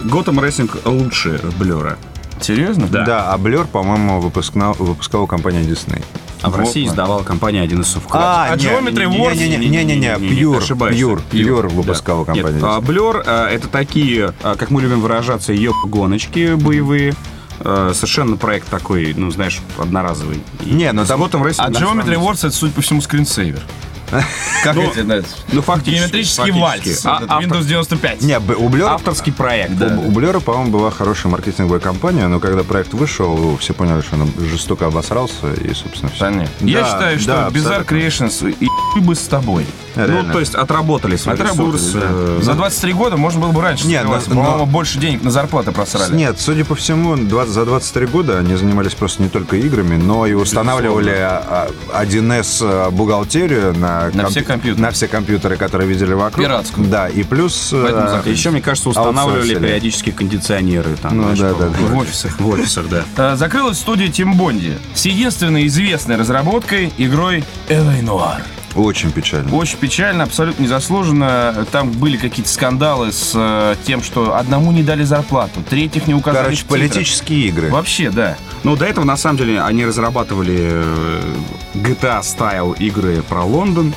Gotham 0.02 0.40
Racing 0.40 0.76
лучше 0.84 1.40
Blur 1.58 1.84
а. 1.84 1.96
Серьезно? 2.40 2.86
Да. 2.88 3.32
а 3.32 3.38
Blur, 3.38 3.66
по-моему, 3.66 4.20
выпускна- 4.20 4.76
выпускала 4.78 5.26
компания 5.26 5.62
Disney. 5.62 6.02
А 6.42 6.50
в 6.50 6.56
России 6.56 6.86
издавала 6.88 7.22
компания 7.22 7.62
1С 7.64 8.00
вклад. 8.00 8.50
А 8.50 8.56
Geometry 8.56 9.06
Wars? 9.08 9.36
Не-не-не, 9.36 10.16
Pure. 10.16 10.58
Pure, 10.60 11.22
Pure 11.30 11.68
выпускала 11.68 12.26
Да. 12.26 12.32
компания 12.32 12.56
Нет, 12.56 12.64
а, 12.64 12.80
Disney. 12.80 12.84
Blur 12.84 13.22
а, 13.24 13.48
это 13.48 13.68
такие, 13.68 14.34
а, 14.42 14.56
как 14.56 14.70
мы 14.70 14.82
любим 14.82 15.00
выражаться, 15.00 15.52
ее 15.52 15.72
гоночки 15.86 16.54
боевые. 16.54 17.14
А, 17.60 17.92
Совершенно 17.94 18.36
проект 18.36 18.68
такой, 18.68 19.14
ну, 19.16 19.30
знаешь, 19.30 19.60
одноразовый. 19.78 20.42
Не, 20.66 20.90
ну 20.90 21.04
с 21.04 21.08
там- 21.08 21.22
Gotham 21.22 21.44
Racing, 21.44 21.54
А 21.58 21.70
да, 21.70 21.78
Geometry. 21.80 22.16
Wars 22.20 22.38
это, 22.44 22.50
судя 22.50 22.72
по 22.72 22.82
всему, 22.82 23.00
скринсейвер. 23.00 23.62
Как 24.62 24.76
Ну, 24.76 24.82
эти, 24.82 25.00
да, 25.02 25.22
Ну, 25.52 25.62
фактически. 25.62 25.96
геометрический 25.98 26.52
фактически. 26.52 27.06
вальс. 27.06 27.06
А, 27.06 27.22
автор- 27.28 27.42
Windows 27.42 27.64
95. 27.64 28.22
Не, 28.22 28.36
у 28.38 28.68
Blur 28.68 28.82
Авторский 28.88 29.32
проект. 29.32 29.76
Да. 29.76 29.96
У 29.98 30.10
Блера, 30.10 30.38
по-моему, 30.40 30.70
была 30.70 30.90
хорошая 30.90 31.32
маркетинговая 31.32 31.80
кампания, 31.80 32.28
но 32.28 32.38
когда 32.38 32.62
проект 32.62 32.92
вышел, 32.94 33.56
все 33.58 33.72
поняли, 33.72 34.02
что 34.02 34.16
он 34.16 34.30
жестоко 34.50 34.86
обосрался, 34.86 35.52
и, 35.54 35.72
собственно, 35.74 36.10
все. 36.12 36.20
Понятно. 36.26 36.66
Я 36.66 36.80
Да, 36.82 36.86
считаю, 36.86 37.18
что 37.18 37.28
да, 37.28 37.48
Bizarre. 37.48 37.86
Creations 37.86 38.54
и 38.60 39.00
бы 39.00 39.14
с 39.14 39.20
тобой. 39.26 39.66
Ну, 39.94 40.24
то 40.32 40.40
есть 40.40 40.54
отработали 40.54 41.16
свой 41.16 41.34
Отработали, 41.34 41.76
ресурс. 41.76 41.92
да. 41.92 42.00
э, 42.10 42.38
За 42.42 42.54
23 42.54 42.92
года 42.94 43.16
можно 43.18 43.40
было 43.40 43.52
бы 43.52 43.60
раньше 43.60 43.86
Нет, 43.86 44.04
но- 44.04 44.18
По-моему, 44.20 44.56
но- 44.58 44.66
больше 44.66 44.98
денег 44.98 45.22
на 45.22 45.30
зарплаты 45.30 45.72
просрали. 45.72 46.14
Нет, 46.14 46.40
судя 46.40 46.64
по 46.64 46.74
всему, 46.74 47.16
20 47.16 47.52
за 47.52 47.64
23 47.66 48.06
года 48.06 48.38
они 48.38 48.54
занимались 48.56 48.94
просто 48.94 49.22
не 49.22 49.28
только 49.28 49.56
играми, 49.56 49.96
но 49.96 50.24
и 50.26 50.32
устанавливали 50.32 51.10
а, 51.10 51.68
а, 51.92 52.00
1С 52.04 52.60
а, 52.62 52.90
бухгалтерию 52.90 53.74
на, 53.76 54.01
На 54.12 54.26
все 54.28 54.42
компьютеры. 54.42 54.82
на 54.82 54.90
все 54.90 55.08
компьютеры, 55.08 55.56
которые 55.56 55.88
видели 55.88 56.12
вокруг. 56.12 56.44
Пиратскую. 56.44 56.86
Да, 56.88 57.08
и 57.08 57.22
плюс... 57.22 57.68
Поэтому 57.72 58.08
закрыли. 58.08 58.34
Еще, 58.36 58.50
мне 58.50 58.60
кажется, 58.60 58.88
устанавливали 58.88 59.54
периодически 59.54 60.10
кондиционеры. 60.10 60.96
Там, 61.00 61.16
Ну, 61.16 61.36
да, 61.36 61.52
да, 61.54 61.68
да. 61.68 61.86
В 61.86 61.96
офисах. 61.96 62.38
В 62.40 62.48
офисах, 62.48 62.88
да. 62.88 63.04
Э, 63.16 63.36
Закрылась 63.36 63.78
студия 63.78 64.08
Тим 64.08 64.34
Бонди 64.34 64.78
с 64.94 65.04
единственной 65.06 65.66
известной 65.66 66.16
разработкой 66.16 66.92
игрой 66.98 67.44
Элэй 67.68 68.02
Нуар. 68.02 68.42
Очень 68.74 69.12
печально. 69.12 69.54
Очень 69.54 69.78
печально, 69.78 70.24
абсолютно 70.24 70.62
незаслуженно. 70.62 71.66
Там 71.70 71.90
были 71.90 72.16
какие-то 72.16 72.50
скандалы 72.50 73.12
с 73.12 73.32
э, 73.34 73.76
тем, 73.86 74.02
что 74.02 74.36
одному 74.36 74.72
не 74.72 74.82
дали 74.82 75.04
зарплату, 75.04 75.62
третьих 75.68 76.06
не 76.06 76.14
указали 76.14 76.44
Короче, 76.44 76.64
политические 76.66 77.48
игры. 77.48 77.70
Вообще, 77.70 78.10
да. 78.10 78.36
Но 78.64 78.76
до 78.76 78.84
этого, 78.84 79.04
на 79.04 79.16
самом 79.16 79.38
деле, 79.38 79.60
они 79.60 79.84
разрабатывали 79.84 80.58
э, 80.60 81.34
GTA-стайл 81.74 82.72
игры 82.78 83.22
про 83.22 83.42
Лондон. 83.42 83.94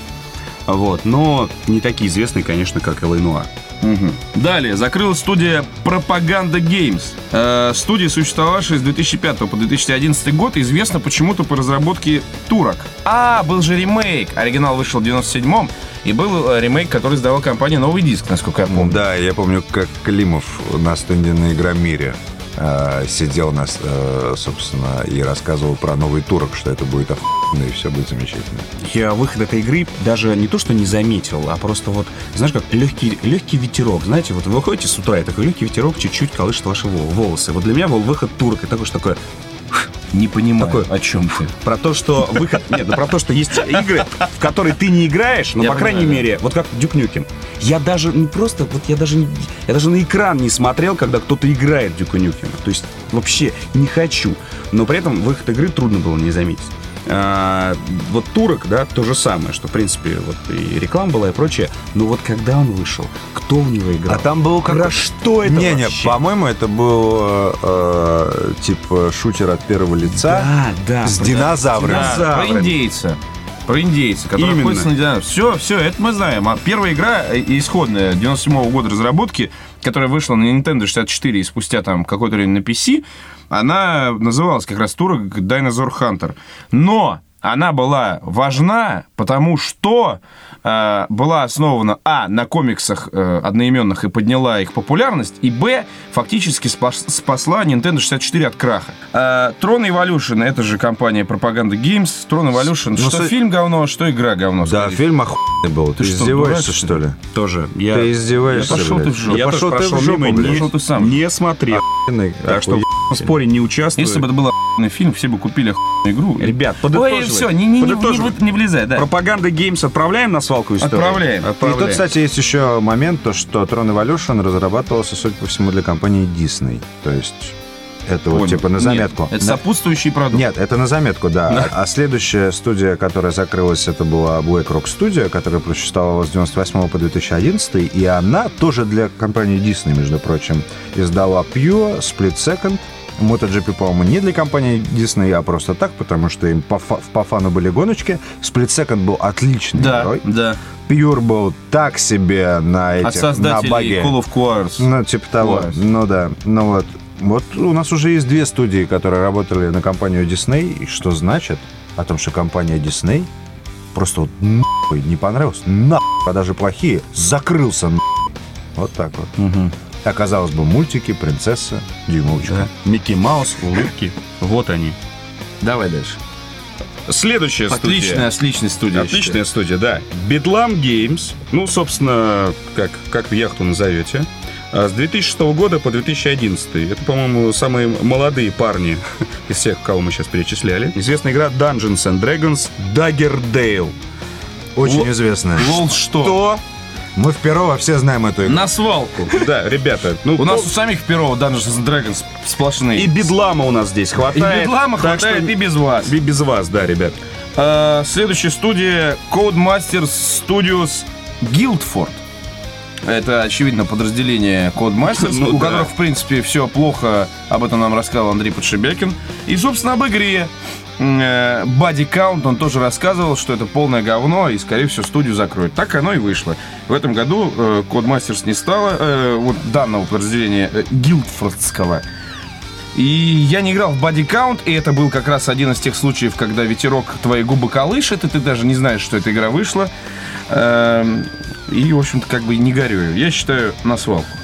Вот, 0.65 1.05
но 1.05 1.50
не 1.67 1.79
такие 1.79 2.10
известные, 2.10 2.44
конечно, 2.44 2.79
как 2.79 3.03
L.A. 3.03 3.46
Noire. 3.82 4.12
Далее, 4.36 4.75
закрылась 4.75 5.20
студия 5.20 5.65
Пропаганда 5.84 6.60
Games. 6.60 7.03
Э, 7.32 7.72
студия, 7.74 8.10
существовавшая 8.10 8.79
с 8.79 8.82
2005 8.82 9.38
по 9.50 9.58
2011 9.58 10.36
год, 10.36 10.58
известна 10.58 11.00
почему-то 11.00 11.44
по 11.44 11.55
разработке 11.55 12.22
турок. 12.48 12.77
А, 13.03 13.44
был 13.44 13.62
же 13.62 13.77
ремейк. 13.77 14.29
Оригинал 14.36 14.75
вышел 14.75 15.00
в 15.00 15.03
97-м, 15.03 15.70
и 16.03 16.13
был 16.13 16.51
э, 16.51 16.62
ремейк, 16.62 16.89
который 16.89 17.17
сдавал 17.17 17.41
компания 17.41 17.79
«Новый 17.79 18.01
диск», 18.01 18.29
насколько 18.29 18.62
я 18.62 18.67
помню. 18.67 18.91
Да, 18.91 19.15
я 19.15 19.34
помню, 19.34 19.63
как 19.72 19.88
Климов 20.03 20.44
на 20.77 20.96
стенде 20.96 21.34
на 21.34 21.53
Игромире 21.53 22.15
э, 22.58 23.05
сидел, 23.08 23.51
нас, 23.51 23.79
э, 23.82 24.34
собственно, 24.38 25.03
и 25.05 25.22
рассказывал 25.22 25.75
про 25.75 25.96
новый 25.96 26.22
турок, 26.22 26.55
что 26.55 26.72
это 26.72 26.86
будет 26.86 27.12
охуенно 27.12 27.45
и 27.63 27.71
все 27.71 27.89
будет 27.89 28.09
замечательно. 28.09 28.59
Я 28.93 29.13
выход 29.13 29.41
этой 29.41 29.59
игры 29.59 29.88
даже 30.03 30.35
не 30.35 30.47
то, 30.47 30.57
что 30.57 30.74
не 30.74 30.85
заметил, 30.85 31.50
а 31.50 31.57
просто 31.57 31.91
вот, 31.91 32.07
знаешь, 32.35 32.53
как 32.53 32.63
легкий, 32.71 33.17
легкий 33.24 33.57
ветерок. 33.57 34.03
Знаете, 34.03 34.33
вот 34.33 34.45
вы 34.45 34.53
выходите 34.53 34.88
с 34.88 34.97
утра, 34.97 35.19
и 35.19 35.24
такой 35.24 35.45
легкий 35.45 35.65
ветерок 35.65 35.97
чуть-чуть 35.97 36.31
колышет 36.31 36.65
ваши 36.65 36.88
вол- 36.88 37.07
волосы. 37.07 37.51
Вот 37.51 37.63
для 37.63 37.74
меня 37.74 37.88
был 37.88 38.00
выход 38.00 38.29
турка, 38.38 38.67
такой, 38.67 38.85
что 38.85 39.00
такое, 39.00 39.17
Не 40.13 40.29
понимаю, 40.29 40.71
Такой- 40.71 40.85
о 40.95 41.00
чем 41.00 41.27
ты. 41.27 41.45
Про 41.65 41.75
то, 41.75 41.93
что 41.93 42.29
выход... 42.31 42.63
Нет, 42.69 42.88
ну 42.88 42.93
про 42.95 43.05
то, 43.05 43.19
что 43.19 43.33
есть 43.33 43.51
игры, 43.57 44.05
в 44.38 44.39
которые 44.39 44.74
ты 44.74 44.88
не 44.88 45.07
играешь, 45.07 45.55
но, 45.55 45.63
Я 45.63 45.71
по 45.74 45.77
крайней 45.77 46.01
понимаю, 46.01 46.24
мере, 46.24 46.39
вот 46.41 46.53
как 46.53 46.65
Дюк 46.79 46.93
Нюкем. 46.93 47.25
Я 47.59 47.79
даже 47.79 48.13
не 48.13 48.27
просто... 48.27 48.63
Вот 48.65 48.83
я 48.88 48.95
даже, 48.95 49.17
не- 49.17 49.27
я 49.67 49.74
даже 49.74 49.89
на 49.89 50.01
экран 50.01 50.38
не 50.38 50.50
смотрел, 50.50 50.95
когда 50.95 51.19
кто-то 51.19 51.51
играет 51.51 51.97
Дюка 51.97 52.17
Нюкема. 52.17 52.51
То 52.63 52.69
есть 52.69 52.85
вообще 53.12 53.51
не 53.74 53.88
хочу. 53.88 54.35
Но 54.71 54.85
при 54.85 55.00
этом 55.00 55.21
выход 55.21 55.50
игры 55.50 55.67
трудно 55.67 56.00
было 56.00 56.15
не 56.15 56.31
заметить. 56.31 56.63
А, 57.07 57.75
вот 58.12 58.25
Турок, 58.33 58.67
да, 58.67 58.85
то 58.85 59.03
же 59.03 59.13
самое, 59.15 59.53
что, 59.53 59.67
в 59.67 59.71
принципе, 59.71 60.17
вот 60.25 60.35
и 60.50 60.79
реклама 60.79 61.12
была 61.12 61.29
и 61.29 61.31
прочее. 61.31 61.69
Но 61.93 62.05
вот 62.05 62.19
когда 62.25 62.57
он 62.57 62.71
вышел, 62.71 63.05
кто 63.33 63.57
в 63.59 63.71
него 63.71 63.91
играл? 63.93 64.15
А 64.15 64.17
там 64.19 64.41
был 64.41 64.62
как... 64.62 64.75
Про 64.77 64.89
что 64.91 65.43
это 65.43 65.53
Не, 65.53 65.74
не, 65.75 65.83
вообще? 65.83 66.07
по-моему, 66.07 66.47
это 66.47 66.67
был 66.67 67.17
э, 67.21 67.53
э, 67.63 68.51
типа 68.62 69.12
шутер 69.12 69.51
от 69.51 69.63
первого 69.65 69.95
лица 69.95 70.41
Да, 70.88 71.01
да. 71.01 71.07
с 71.07 71.17
про- 71.19 71.25
динозаврами. 71.25 71.93
Да, 72.17 72.35
про 72.38 72.47
индейца. 72.47 73.17
Про 73.67 73.81
индейца, 73.81 74.27
который 74.29 74.51
Именно. 74.51 74.69
на 74.74 74.91
динозавров. 74.91 75.24
Все, 75.25 75.57
все, 75.57 75.79
это 75.79 76.00
мы 76.01 76.12
знаем. 76.13 76.47
А 76.47 76.57
первая 76.57 76.93
игра 76.93 77.24
э, 77.29 77.43
исходная 77.47 78.13
97 78.13 78.69
года 78.71 78.89
разработки, 78.89 79.51
которая 79.86 80.10
вышла 80.10 80.34
на 80.34 80.46
Nintendo 80.46 80.88
64 80.88 81.39
и 81.39 81.44
спустя 81.44 81.84
там 81.84 82.06
какое-то 82.06 82.36
время 82.38 82.60
на 82.60 82.63
PC, 82.63 83.06
она 83.50 84.12
называлась 84.13 84.65
как 84.65 84.80
раз 84.80 84.96
турок 84.96 85.38
Dinosaur 85.38 85.89
Hunter. 86.00 86.36
Но 86.72 87.22
она 87.54 87.72
была 87.72 88.20
важна, 88.22 89.04
потому 89.16 89.58
что 89.58 90.20
э, 90.64 91.06
была 91.10 91.44
основана, 91.44 92.00
а, 92.04 92.28
на 92.28 92.46
комиксах 92.46 93.10
э, 93.12 93.42
одноименных 93.44 94.04
и 94.04 94.10
подняла 94.10 94.60
их 94.62 94.74
популярность, 94.74 95.36
и, 95.42 95.52
б, 95.52 95.86
фактически 96.12 96.68
спас- 96.68 97.06
спасла 97.08 97.64
Nintendo 97.64 98.00
64 98.00 98.48
от 98.48 98.56
краха. 98.56 98.92
Э, 99.14 99.52
Tron 99.62 99.88
Evolution, 99.88 100.44
это 100.44 100.64
же 100.64 100.78
компания 100.78 101.24
Propaganda 101.24 101.72
Games, 101.80 102.10
Tron 102.30 102.52
Evolution, 102.54 102.92
Ну, 102.92 103.10
что 103.10 103.24
с- 103.24 103.28
фильм 103.28 103.50
говно, 103.50 103.86
что 103.88 104.10
игра 104.10 104.36
говно. 104.36 104.66
Да, 104.66 104.82
скорее. 104.84 104.96
фильм 104.96 105.22
охуенный 105.22 105.70
был. 105.75 105.94
Ты, 105.94 106.04
что, 106.04 106.14
издеваешься, 106.24 106.66
дурак, 106.68 106.75
что 106.75 106.98
ли? 106.98 107.10
Тоже. 107.34 107.70
Я, 107.75 107.96
Ты 107.96 108.12
издеваешься, 108.12 108.74
Я 108.74 108.80
пошел 108.80 108.96
блядь? 108.98 109.08
ты 109.08 109.14
в 109.14 109.18
жопу. 109.18 109.38
я 109.38 109.46
пошел 109.46 109.72
тоже 109.72 109.90
ты 109.90 109.96
в 109.96 110.02
жопу, 110.02 110.20
мимо, 110.20 110.34
блядь. 110.38 110.48
не, 110.48 110.54
Пошел 110.54 110.70
ты 110.72 110.80
сам. 110.80 111.10
не 111.10 111.30
смотрел. 111.30 111.82
Охуенный 112.08 112.34
Так 112.44 112.64
что. 112.64 112.82
В 113.15 113.17
споре 113.17 113.45
не 113.45 113.60
участвую. 113.60 114.05
Если 114.05 114.19
бы 114.19 114.27
это 114.27 114.34
был 114.36 114.48
охуенный 114.48 114.89
фильм, 114.89 115.13
все 115.13 115.27
бы 115.27 115.38
купили 115.38 115.72
охуенную 115.72 116.13
игру. 116.13 116.38
Ребят, 116.45 116.75
Ой, 116.77 116.89
подытоживай. 116.89 117.24
все, 117.25 117.50
не, 117.51 117.65
не, 117.65 117.81
не, 117.81 117.88
Подытоживай. 117.95 118.31
не, 118.39 118.45
не 118.45 118.51
влезай, 118.51 118.86
да. 118.86 118.98
Пропаганда 118.98 119.50
Games 119.50 119.86
отправляем 119.86 120.31
на 120.31 120.41
свалку 120.41 120.75
историю? 120.75 120.98
Отправляем. 121.00 121.43
И 121.43 121.53
тут, 121.79 121.89
кстати, 121.89 122.19
есть 122.19 122.38
еще 122.38 122.79
момент, 122.79 123.22
то, 123.24 123.34
что 123.34 123.63
Tron 123.63 123.91
Evolution 123.93 124.41
разрабатывался, 124.43 125.15
судя 125.15 125.36
по 125.36 125.45
всему, 125.48 125.72
для 125.72 125.81
компании 125.81 126.27
Disney. 126.38 126.79
То 127.03 127.12
есть 127.12 127.34
это 128.07 128.29
вот 128.29 128.41
Понял. 128.41 128.50
типа 128.57 128.69
на 128.69 128.74
Нет, 128.75 128.81
заметку. 128.84 129.24
это 129.31 129.36
На- 129.36 129.41
сопутствующий 129.41 130.12
продукт. 130.12 130.36
Нет, 130.38 130.60
это 130.60 130.77
на 130.77 130.86
заметку, 130.86 131.29
да. 131.31 131.67
А 131.72 131.88
следующая 131.88 132.51
студия, 132.51 132.98
которая 132.98 133.31
закрылась, 133.31 133.88
это 133.88 134.03
была 134.03 134.39
Black 134.41 134.67
Rock 134.67 134.84
Studio, 134.86 135.27
которая 135.29 135.60
просуществовала 135.60 136.24
с 136.24 136.29
98 136.29 136.87
по 136.87 137.00
2011, 137.00 137.96
и 137.96 138.05
она 138.05 138.50
тоже 138.59 138.85
для 138.85 139.09
компании 139.18 139.59
Disney, 139.59 139.98
между 139.98 140.20
прочим, 140.20 140.61
издала 140.96 141.44
Pure, 141.51 142.00
Split 142.01 142.35
Second, 142.35 142.77
MotoGP, 143.22 143.74
по-моему, 143.74 144.04
не 144.04 144.20
для 144.20 144.34
компании 144.34 144.80
Disney, 144.96 145.32
а 145.32 145.42
просто 145.42 145.74
так, 145.74 145.92
потому 145.92 146.30
что 146.30 146.48
им 146.48 146.62
по, 146.62 146.80
фа- 146.80 147.00
по 147.14 147.24
фану 147.24 147.50
были 147.50 147.70
гоночки. 147.70 148.20
Split 148.42 148.68
Second 148.68 149.06
был 149.06 149.16
отличный 149.20 149.82
Да, 149.82 150.01
игрой. 150.04 150.22
да. 150.25 150.56
Pure 150.90 151.22
был 151.22 151.54
так 151.72 151.98
себе 151.98 152.60
на 152.60 152.92
От 152.92 152.98
этих, 152.98 153.06
на 153.06 153.12
создателей 153.34 153.70
баге. 153.72 154.01
Call 154.04 154.22
of 154.24 154.28
Juarez. 154.36 154.74
Ну, 154.80 155.04
типа 155.04 155.25
того. 155.32 155.58
Класс. 155.58 155.75
Ну 155.78 156.06
да. 156.06 156.32
Ну 156.46 156.66
вот. 156.66 156.86
Вот 157.22 157.44
у 157.56 157.72
нас 157.72 157.92
уже 157.94 158.10
есть 158.10 158.28
две 158.28 158.46
студии, 158.46 158.84
которые 158.86 159.22
работали 159.22 159.70
на 159.70 159.82
компанию 159.82 160.28
Disney. 160.28 160.84
И 160.84 160.86
что 160.86 161.12
значит 161.12 161.58
о 161.96 162.04
том, 162.04 162.18
что 162.18 162.32
компания 162.32 162.78
Disney 162.78 163.24
просто 163.96 164.22
вот 164.22 164.30
нахуй 164.42 165.01
не 165.01 165.16
понравилась. 165.16 165.62
Нахуй, 165.66 166.06
продажи 166.25 166.54
плохие. 166.54 167.01
Закрылся 167.14 167.88
нахуй. 167.90 168.34
Вот 168.75 168.92
так 168.92 169.12
вот. 169.18 169.50
А 170.05 170.13
казалось 170.13 170.51
бы, 170.51 170.63
мультики, 170.63 171.13
принцесса, 171.13 171.81
дюймовочка. 172.07 172.53
Да. 172.53 172.68
Микки 172.89 173.13
Маус, 173.13 173.57
улыбки. 173.63 174.11
Вот 174.39 174.70
они. 174.70 174.94
Давай 175.61 175.89
дальше. 175.89 176.13
Следующая 177.09 177.70
студия. 177.70 177.98
Отличная, 177.98 178.27
отличная 178.27 178.70
студия. 178.70 179.01
Отличная 179.01 179.46
студия, 179.46 179.77
да. 179.77 180.01
Бедлам 180.27 180.74
Games. 180.74 181.33
Ну, 181.51 181.65
собственно, 181.65 182.53
как, 182.75 182.91
как 183.09 183.31
яхту 183.31 183.63
назовете. 183.63 184.25
А 184.72 184.89
С 184.89 184.91
2006 184.91 185.39
года 185.55 185.79
по 185.79 185.89
2011. 185.89 186.91
Это, 186.91 187.03
по-моему, 187.03 187.51
самые 187.51 187.87
молодые 187.87 188.51
парни 188.51 188.98
из 189.50 189.57
всех, 189.57 189.81
кого 189.81 190.01
мы 190.01 190.11
сейчас 190.11 190.27
перечисляли. 190.27 190.91
Известная 190.96 191.31
игра 191.31 191.48
Dungeons 191.48 192.05
and 192.05 192.20
Dragons 192.20 192.70
Daggerdale. 192.94 193.91
Очень 194.75 195.09
известная. 195.09 195.59
Лол 195.70 195.89
что? 195.89 196.24
Что? 196.24 196.59
Мы 197.16 197.32
в 197.32 197.38
Перово 197.38 197.78
все 197.78 197.98
знаем 197.98 198.25
эту 198.25 198.44
игру. 198.46 198.54
На 198.54 198.68
свалку. 198.68 199.28
Да, 199.48 199.68
ребята, 199.70 200.18
ну, 200.25 200.36
У 200.38 200.44
нас 200.44 200.62
пол- 200.62 200.70
у 200.70 200.70
самих 200.74 201.01
перов 201.04 201.38
Dungeons 201.40 201.68
and 201.80 201.86
Dragons 201.86 202.24
сплошные. 202.46 203.00
и 203.01 203.08
бедлама 203.08 203.66
у 203.66 203.72
нас 203.72 203.90
здесь 203.90 204.12
И 204.12 204.16
хватает. 204.16 204.64
бедлама 204.64 204.98
так 204.98 205.20
хватает 205.20 205.44
что 205.44 205.51
и 205.51 205.56
без 205.56 205.75
вас. 205.75 206.12
и 206.12 206.20
без 206.20 206.42
вас, 206.42 206.68
да, 206.68 206.86
ребят. 206.86 207.14
А, 207.56 208.04
Следующая 208.06 208.50
студия 208.51 209.18
Codemasters 209.32 210.10
Studios 210.48 211.06
Guildford. 211.42 212.10
Это, 213.07 213.44
очевидно, 213.44 213.85
подразделение 213.85 214.72
Codemasters, 214.75 215.29
Ну 215.39 215.50
у 215.50 215.59
да. 215.59 215.65
которых, 215.68 215.89
в 215.89 215.96
принципе, 215.96 216.41
все 216.41 216.68
плохо. 216.68 217.27
Об 217.50 217.63
этом 217.63 217.79
нам 217.79 217.96
рассказал 217.96 218.29
Андрей 218.31 218.51
Подшибякин. 218.51 219.13
И, 219.48 219.55
собственно, 219.57 219.94
об 219.94 220.03
игре 220.07 220.48
м, 220.98 221.20
э, 221.22 221.63
Body 221.65 222.09
Count 222.09 222.48
он 222.48 222.55
тоже 222.55 222.79
рассказывал, 222.79 223.37
что 223.37 223.53
это 223.53 223.65
полное 223.65 224.01
говно, 224.01 224.50
и, 224.50 224.57
скорее 224.57 224.87
всего, 224.87 225.03
студию 225.03 225.35
закроют. 225.35 225.74
Так 225.74 225.94
оно 225.96 226.13
и 226.13 226.18
вышло. 226.18 226.55
В 226.87 226.94
этом 226.94 227.13
году 227.13 227.53
э, 227.55 227.83
Codemasters 227.89 228.46
не 228.46 228.53
стало, 228.53 228.96
э, 228.98 229.35
вот 229.39 229.55
данного 229.72 230.05
подразделения 230.05 230.70
э, 230.74 230.83
Гилдфордского. 230.89 232.01
И 232.96 233.03
я 233.03 233.59
не 233.59 233.74
играл 233.74 233.91
в 233.91 234.03
Body 234.03 234.25
Count, 234.25 234.61
и 234.63 234.72
это 234.72 234.94
был 234.94 235.09
как 235.09 235.27
раз 235.27 235.50
один 235.50 235.72
из 235.72 235.79
тех 235.81 235.96
случаев, 235.96 236.35
когда 236.35 236.63
ветерок 236.63 237.05
твои 237.22 237.44
губы 237.44 237.68
колышет, 237.68 238.24
и 238.24 238.29
ты 238.29 238.39
даже 238.39 238.65
не 238.65 238.74
знаешь, 238.74 239.01
что 239.01 239.18
эта 239.18 239.31
игра 239.31 239.50
вышла. 239.50 239.89
Эм, 240.50 241.25
И, 241.72 241.92
в 241.92 242.00
общем-то, 242.00 242.27
как 242.27 242.44
бы 242.44 242.55
не 242.58 242.72
горюю. 242.72 243.16
Я 243.18 243.31
считаю, 243.31 243.74
на 243.84 243.98
свалку. 243.98 244.38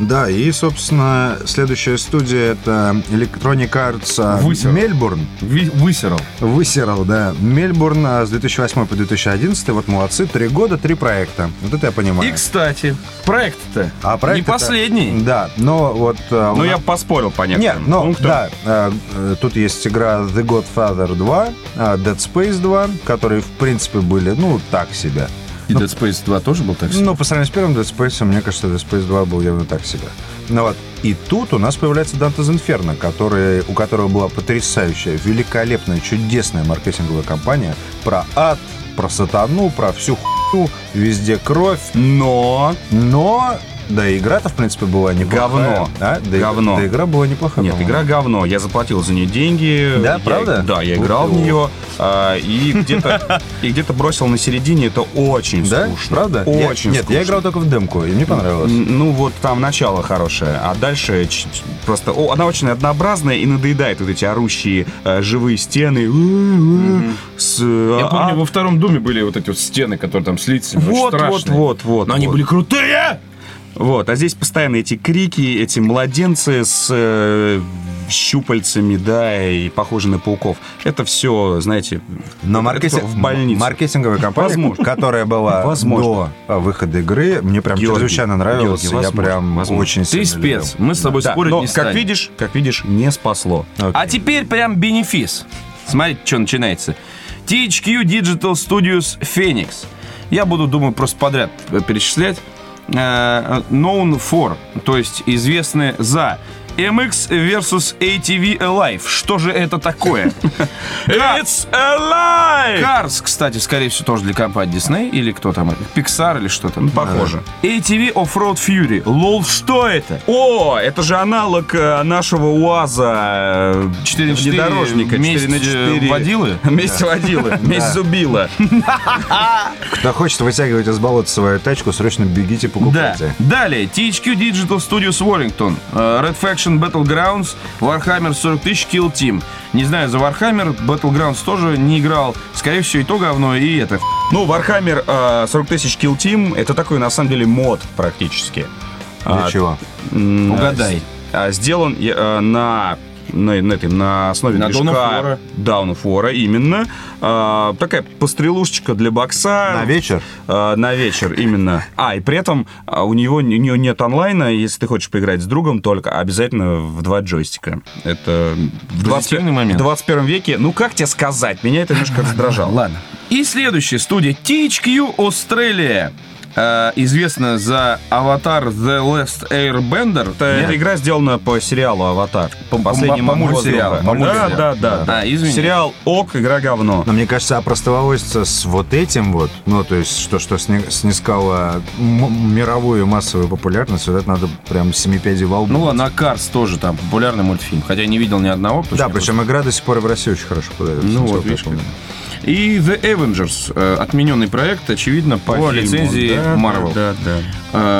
Да, 0.00 0.30
и, 0.30 0.50
собственно, 0.50 1.38
следующая 1.44 1.98
студия 1.98 2.52
это 2.52 2.96
Electronic 3.10 3.70
Arts 3.70 4.14
а, 4.18 4.38
Высерал. 4.38 4.74
Мельбурн. 4.74 5.26
Ви- 5.42 5.68
Высерал. 5.74 6.18
Высерал, 6.40 7.04
да. 7.04 7.34
Мельбурн 7.38 8.06
а, 8.06 8.24
с 8.24 8.30
2008 8.30 8.86
по 8.86 8.96
2011. 8.96 9.68
Вот 9.68 9.88
молодцы. 9.88 10.26
Три 10.26 10.48
года, 10.48 10.78
три 10.78 10.94
проекта. 10.94 11.50
Вот 11.60 11.74
это 11.74 11.86
я 11.88 11.92
понимаю. 11.92 12.28
И, 12.30 12.32
кстати, 12.32 12.96
проект-то 13.26 13.90
А 14.02 14.16
проект 14.16 14.38
не 14.38 14.42
это- 14.42 14.52
последний. 14.52 15.20
Да, 15.22 15.50
но 15.58 15.92
вот... 15.92 16.16
Ну, 16.30 16.56
нас- 16.56 16.66
я 16.66 16.78
поспорил 16.78 17.30
по 17.30 17.42
Нет, 17.42 17.58
некоторым 17.58 17.90
ну, 17.90 18.00
пунктам. 18.02 18.26
да, 18.26 18.48
э, 18.64 19.34
тут 19.40 19.54
есть 19.56 19.86
игра 19.86 20.20
The 20.20 20.42
Godfather 20.44 21.14
2, 21.14 21.48
а, 21.76 21.96
Dead 21.98 22.16
Space 22.16 22.58
2, 22.58 22.88
которые, 23.04 23.42
в 23.42 23.46
принципе, 23.58 23.98
были, 23.98 24.30
ну, 24.30 24.60
так 24.70 24.94
себе. 24.94 25.28
И 25.70 25.74
Dead 25.74 25.98
Space 25.98 26.24
2 26.24 26.40
тоже 26.40 26.62
был 26.62 26.74
так 26.74 26.92
себе? 26.92 27.04
Ну, 27.04 27.16
по 27.16 27.24
сравнению 27.24 27.52
с 27.52 27.54
первым 27.54 27.74
Dead 27.74 27.96
Space, 27.96 28.24
мне 28.24 28.40
кажется, 28.40 28.66
Dead 28.66 28.76
Space 28.76 29.06
2 29.06 29.24
был 29.24 29.40
явно 29.40 29.64
так 29.64 29.84
себе. 29.84 30.08
Ну 30.48 30.62
вот, 30.62 30.76
и 31.02 31.14
тут 31.14 31.52
у 31.52 31.58
нас 31.58 31.76
появляется 31.76 32.16
Dante's 32.16 32.50
Inferno, 32.50 32.96
который, 32.96 33.62
у 33.68 33.72
которого 33.72 34.08
была 34.08 34.28
потрясающая, 34.28 35.18
великолепная, 35.24 36.00
чудесная 36.00 36.64
маркетинговая 36.64 37.22
кампания 37.22 37.76
про 38.04 38.26
ад, 38.34 38.58
про 38.96 39.08
сатану, 39.08 39.70
про 39.70 39.92
всю 39.92 40.16
хуйню, 40.16 40.68
везде 40.92 41.38
кровь. 41.38 41.80
Но 41.94 42.74
Но, 42.90 43.56
да, 43.90 44.08
и 44.08 44.18
игра-то, 44.18 44.48
в 44.48 44.54
принципе, 44.54 44.86
была 44.86 45.12
неплохая. 45.12 45.40
Говно. 45.48 45.88
А? 46.00 46.20
Да, 46.24 46.36
и- 46.36 46.40
Говно. 46.40 46.76
Да, 46.76 46.86
игра 46.86 47.06
была 47.06 47.26
неплохая, 47.26 47.64
Нет, 47.64 47.74
игра 47.80 48.02
говно. 48.04 48.44
Я 48.46 48.58
заплатил 48.58 49.02
за 49.02 49.12
нее 49.12 49.26
деньги. 49.26 49.94
Да, 50.02 50.14
Я- 50.14 50.18
правда? 50.18 50.62
Да, 50.66 50.82
я 50.82 50.96
играл 50.96 51.28
в 51.28 51.34
нее. 51.34 51.68
а, 51.98 52.36
и 52.36 52.72
где-то 52.72 53.42
и 53.62 53.68
где-то 53.70 53.92
бросил 53.92 54.26
на 54.26 54.38
середине. 54.38 54.86
Это 54.86 55.02
очень 55.02 55.68
Да? 55.68 55.86
скучно. 55.86 56.16
Правда? 56.16 56.44
Я- 56.46 56.68
Очень 56.68 56.90
Нет, 56.92 57.00
я 57.10 57.16
скучно. 57.18 57.22
играл 57.22 57.42
только 57.42 57.58
в 57.58 57.68
демку, 57.68 58.04
и 58.04 58.10
мне 58.12 58.24
понравилось. 58.26 58.70
Ну, 58.72 59.10
вот 59.12 59.32
там 59.42 59.60
начало 59.60 60.02
хорошее, 60.02 60.58
а 60.62 60.74
дальше 60.74 61.28
просто... 61.84 62.12
О, 62.12 62.32
она 62.32 62.46
очень 62.46 62.68
однообразная 62.68 63.36
и 63.36 63.46
надоедает 63.46 64.00
вот 64.00 64.08
эти 64.08 64.24
орущие 64.24 64.86
э, 65.04 65.20
живые 65.22 65.58
стены. 65.58 66.06
С, 67.36 67.58
Я 67.60 68.06
помню, 68.06 68.32
а- 68.32 68.34
во 68.34 68.44
втором 68.44 68.78
доме 68.80 68.98
были 69.00 69.22
вот 69.22 69.36
эти 69.36 69.48
вот 69.48 69.58
стены, 69.58 69.96
которые 69.96 70.24
там 70.24 70.38
с 70.38 70.46
лицами. 70.48 70.82
очень 70.84 70.90
Вот, 71.00 71.14
вот, 71.14 71.48
вот, 71.48 71.84
вот. 71.84 72.08
Но 72.08 72.14
они 72.14 72.26
вот. 72.26 72.32
были 72.32 72.42
крутые! 72.44 73.20
Вот, 73.74 74.08
а 74.08 74.14
здесь 74.16 74.34
постоянно 74.34 74.76
эти 74.76 74.96
крики, 74.96 75.58
эти 75.60 75.78
младенцы 75.78 76.64
с 76.64 76.88
э, 76.90 77.60
щупальцами, 78.10 78.96
да, 78.96 79.48
и 79.48 79.68
похожи 79.68 80.08
на 80.08 80.18
пауков. 80.18 80.56
Это 80.84 81.04
все, 81.04 81.60
знаете, 81.60 82.00
Но 82.42 82.62
маркетинг, 82.62 83.04
в 83.04 83.18
больнице. 83.18 83.60
маркетинговая 83.60 84.18
компания, 84.18 84.48
Возможно. 84.48 84.84
которая 84.84 85.24
была 85.24 85.64
Возможно. 85.64 86.32
до 86.48 86.58
выхода 86.58 86.98
игры, 86.98 87.40
мне 87.42 87.62
прям 87.62 87.78
Георгий, 87.78 88.00
чрезвычайно 88.00 88.36
нравилась. 88.36 88.82
Георгий, 88.82 88.86
и 88.86 88.90
я 88.90 88.96
возможно, 89.08 89.22
прям 89.22 89.56
возможно. 89.56 89.82
очень 89.82 90.02
Ты 90.02 90.24
сильно 90.24 90.42
любил. 90.42 90.62
спец. 90.62 90.74
Мы 90.78 90.94
с 90.94 91.00
тобой 91.00 91.22
Да, 91.22 91.32
спорить 91.32 91.50
но, 91.52 91.60
не 91.60 91.66
как 91.66 91.72
станем. 91.72 91.96
видишь, 91.96 92.30
как 92.36 92.54
видишь, 92.54 92.84
не 92.84 93.10
спасло. 93.12 93.64
Окей. 93.78 93.90
А 93.94 94.06
теперь 94.06 94.46
прям 94.46 94.76
бенефис. 94.76 95.46
Смотрите, 95.86 96.20
что 96.24 96.38
начинается. 96.38 96.96
THQ 97.46 98.02
Digital 98.04 98.52
Studios 98.52 99.18
Phoenix. 99.20 99.86
Я 100.30 100.44
буду, 100.44 100.66
думаю, 100.66 100.92
просто 100.92 101.16
подряд 101.16 101.50
э, 101.70 101.80
перечислять. 101.86 102.38
Э, 102.92 103.62
Known 103.70 104.20
for, 104.20 104.56
то 104.84 104.96
есть 104.96 105.22
известны 105.26 105.94
за 105.98 106.38
MX 106.76 107.28
versus 107.30 107.94
ATV 108.00 108.58
Alive. 108.58 109.02
Что 109.06 109.38
же 109.38 109.50
это 109.52 109.78
такое? 109.78 110.32
It's 111.06 111.66
alive! 111.72 112.80
Cars, 112.80 113.22
кстати, 113.22 113.58
скорее 113.58 113.88
всего, 113.88 114.04
тоже 114.06 114.24
для 114.24 114.34
компании 114.34 114.76
Disney 114.76 115.10
или 115.10 115.32
кто 115.32 115.52
там? 115.52 115.70
Pixar 115.94 116.38
или 116.38 116.48
что-то. 116.48 116.80
Похоже. 116.94 117.42
ATV 117.62 118.12
Off-Road 118.12 118.56
Fury. 118.56 119.02
Лол, 119.04 119.44
что 119.44 119.86
это? 119.88 120.20
О, 120.26 120.76
это 120.78 121.02
же 121.02 121.16
аналог 121.16 121.74
э, 121.74 122.02
нашего 122.02 122.46
УАЗа 122.46 123.72
э, 123.74 123.90
4 124.04 124.30
на 124.30 124.36
4 124.36 124.52
внедорожника. 124.52 125.18
месть, 125.18 125.42
4 125.44 125.52
на 125.52 125.60
4 125.60 126.06
э, 126.06 126.08
водилы? 126.10 126.58
Месть 126.64 127.00
водилы. 127.02 127.58
Месть 127.62 127.92
зубила. 127.92 128.48
Кто 129.92 130.12
хочет 130.12 130.40
вытягивать 130.40 130.86
из 130.88 130.98
болота 130.98 131.30
свою 131.30 131.58
тачку, 131.58 131.92
срочно 131.92 132.24
бегите, 132.24 132.68
покупайте. 132.68 133.34
Далее. 133.38 133.84
THQ 133.84 134.34
Digital 134.34 134.78
Studios 134.78 135.20
Wellington. 135.20 135.76
э, 135.92 135.96
Red 136.24 136.36
Faction 136.40 136.59
Battlegrounds. 136.66 137.54
Warhammer 137.80 138.34
40 138.34 138.60
тысяч 138.60 138.86
Kill 138.92 139.12
Team. 139.12 139.42
Не 139.72 139.84
знаю, 139.84 140.08
за 140.08 140.18
Warhammer 140.18 140.76
Battlegrounds 140.86 141.38
тоже 141.44 141.78
не 141.78 141.98
играл. 142.00 142.34
Скорее 142.54 142.82
всего, 142.82 143.02
и 143.02 143.04
то 143.04 143.18
говно, 143.18 143.56
и 143.56 143.76
это. 143.78 143.98
Ну, 144.32 144.46
Warhammer 144.46 145.04
э, 145.06 145.46
40 145.48 145.66
тысяч 145.68 145.96
Kill 145.96 146.16
Team 146.16 146.56
это 146.56 146.74
такой, 146.74 146.98
на 146.98 147.10
самом 147.10 147.30
деле, 147.30 147.46
мод 147.46 147.80
практически. 147.96 148.66
Для 149.24 149.44
А, 149.46 149.50
чего? 149.50 149.78
Угадай. 150.12 151.02
а, 151.32 151.50
Сделан 151.50 151.96
э, 152.00 152.40
на 152.40 152.96
на, 153.32 153.60
на, 153.62 153.72
этом, 153.74 153.96
на 153.96 154.30
основе 154.30 154.58
На 154.58 154.66
движка 154.68 155.38
War, 155.56 156.34
именно. 156.34 156.86
А, 157.20 157.74
такая 157.78 158.02
пострелушечка 158.02 158.94
для 158.94 159.10
бокса. 159.10 159.72
На 159.76 159.84
вечер? 159.84 160.22
А, 160.48 160.76
на 160.76 160.94
вечер, 160.94 161.32
именно. 161.34 161.84
А, 161.96 162.16
и 162.16 162.20
при 162.20 162.38
этом 162.38 162.66
а, 162.86 163.04
у 163.04 163.14
него 163.14 163.36
у 163.36 163.40
нее 163.40 163.78
нет 163.78 164.00
онлайна. 164.00 164.52
Если 164.52 164.80
ты 164.80 164.86
хочешь 164.86 165.10
поиграть 165.10 165.42
с 165.42 165.46
другом, 165.46 165.82
только 165.82 166.18
обязательно 166.18 166.76
в 166.76 167.02
два 167.02 167.20
джойстика. 167.20 167.80
Это 168.04 168.54
в 168.90 169.02
20 169.02 169.30
Позитивный 169.30 169.52
момент. 169.52 169.80
в 169.80 169.82
21 169.84 170.24
веке. 170.24 170.58
Ну, 170.58 170.72
как 170.72 170.94
тебе 170.94 171.06
сказать? 171.06 171.62
Меня 171.62 171.82
это 171.82 171.94
немножко 171.94 172.22
раздражало. 172.22 172.72
Ладно. 172.72 172.98
И 173.28 173.44
следующая 173.44 173.98
студия 173.98 174.32
THQ 174.32 175.16
Australia. 175.16 176.12
Э, 176.56 176.90
известна 176.96 177.58
за 177.58 178.00
аватар 178.10 178.68
The 178.68 179.00
Last 179.02 179.48
Airbender. 179.50 180.30
Это, 180.32 180.44
эта 180.46 180.76
игра 180.76 180.96
сделана 180.96 181.38
по 181.38 181.60
сериалу 181.60 182.04
«Аватар». 182.04 182.50
По 182.70 182.78
последнему 182.78 183.30
по 183.30 183.36
мультсериалу. 183.36 183.96
По 183.98 184.02
Да, 184.02 184.14
мультсериалу. 184.14 184.50
да, 184.56 184.74
да, 184.74 185.04
да. 185.04 185.18
А, 185.20 185.22
извини. 185.24 185.52
Сериал 185.54 185.94
«Ок», 186.04 186.34
игра 186.34 186.60
«Говно». 186.60 187.04
Но 187.06 187.12
мне 187.12 187.26
кажется, 187.26 187.56
опростоволоситься 187.56 188.44
с 188.44 188.64
вот 188.64 188.92
этим 188.94 189.32
вот, 189.32 189.50
ну, 189.66 189.84
то 189.84 189.94
есть, 189.94 190.18
что, 190.18 190.38
что 190.38 190.58
сни- 190.58 190.84
снискало 190.90 191.82
мировую 191.98 193.06
массовую 193.06 193.48
популярность, 193.48 194.08
вот 194.08 194.16
это 194.16 194.28
надо 194.28 194.48
прям 194.68 194.92
семипядей 194.92 195.44
во 195.46 195.60
лбу. 195.60 195.72
Ну 195.72 195.82
ладно, 195.84 196.06
а 196.06 196.10
Карс 196.10 196.46
тоже 196.46 196.78
там 196.78 196.96
популярный 196.96 197.44
мультфильм. 197.44 197.82
Хотя 197.86 198.02
я 198.02 198.06
не 198.08 198.18
видел 198.18 198.40
ни 198.40 198.48
одного. 198.48 198.84
Да, 198.90 199.08
причем 199.08 199.42
игра 199.42 199.62
до 199.62 199.70
сих 199.72 199.84
пор 199.84 199.98
и 199.98 200.00
в 200.00 200.06
России 200.06 200.32
очень 200.32 200.46
хорошо 200.46 200.70
подается. 200.76 201.06
Ну 201.06 201.26
вот, 201.26 201.44
видишь. 201.44 201.64
И 202.42 202.78
The 202.78 203.00
Avengers, 203.02 203.72
э, 203.74 203.96
отмененный 204.00 204.48
проект, 204.48 204.88
очевидно, 204.88 205.38
по, 205.38 205.54
фильму. 205.54 205.72
лицензии 205.72 206.36
Да, 206.36 206.54
Marvel. 206.54 206.92
Да, 206.94 207.14
да. 207.24 207.38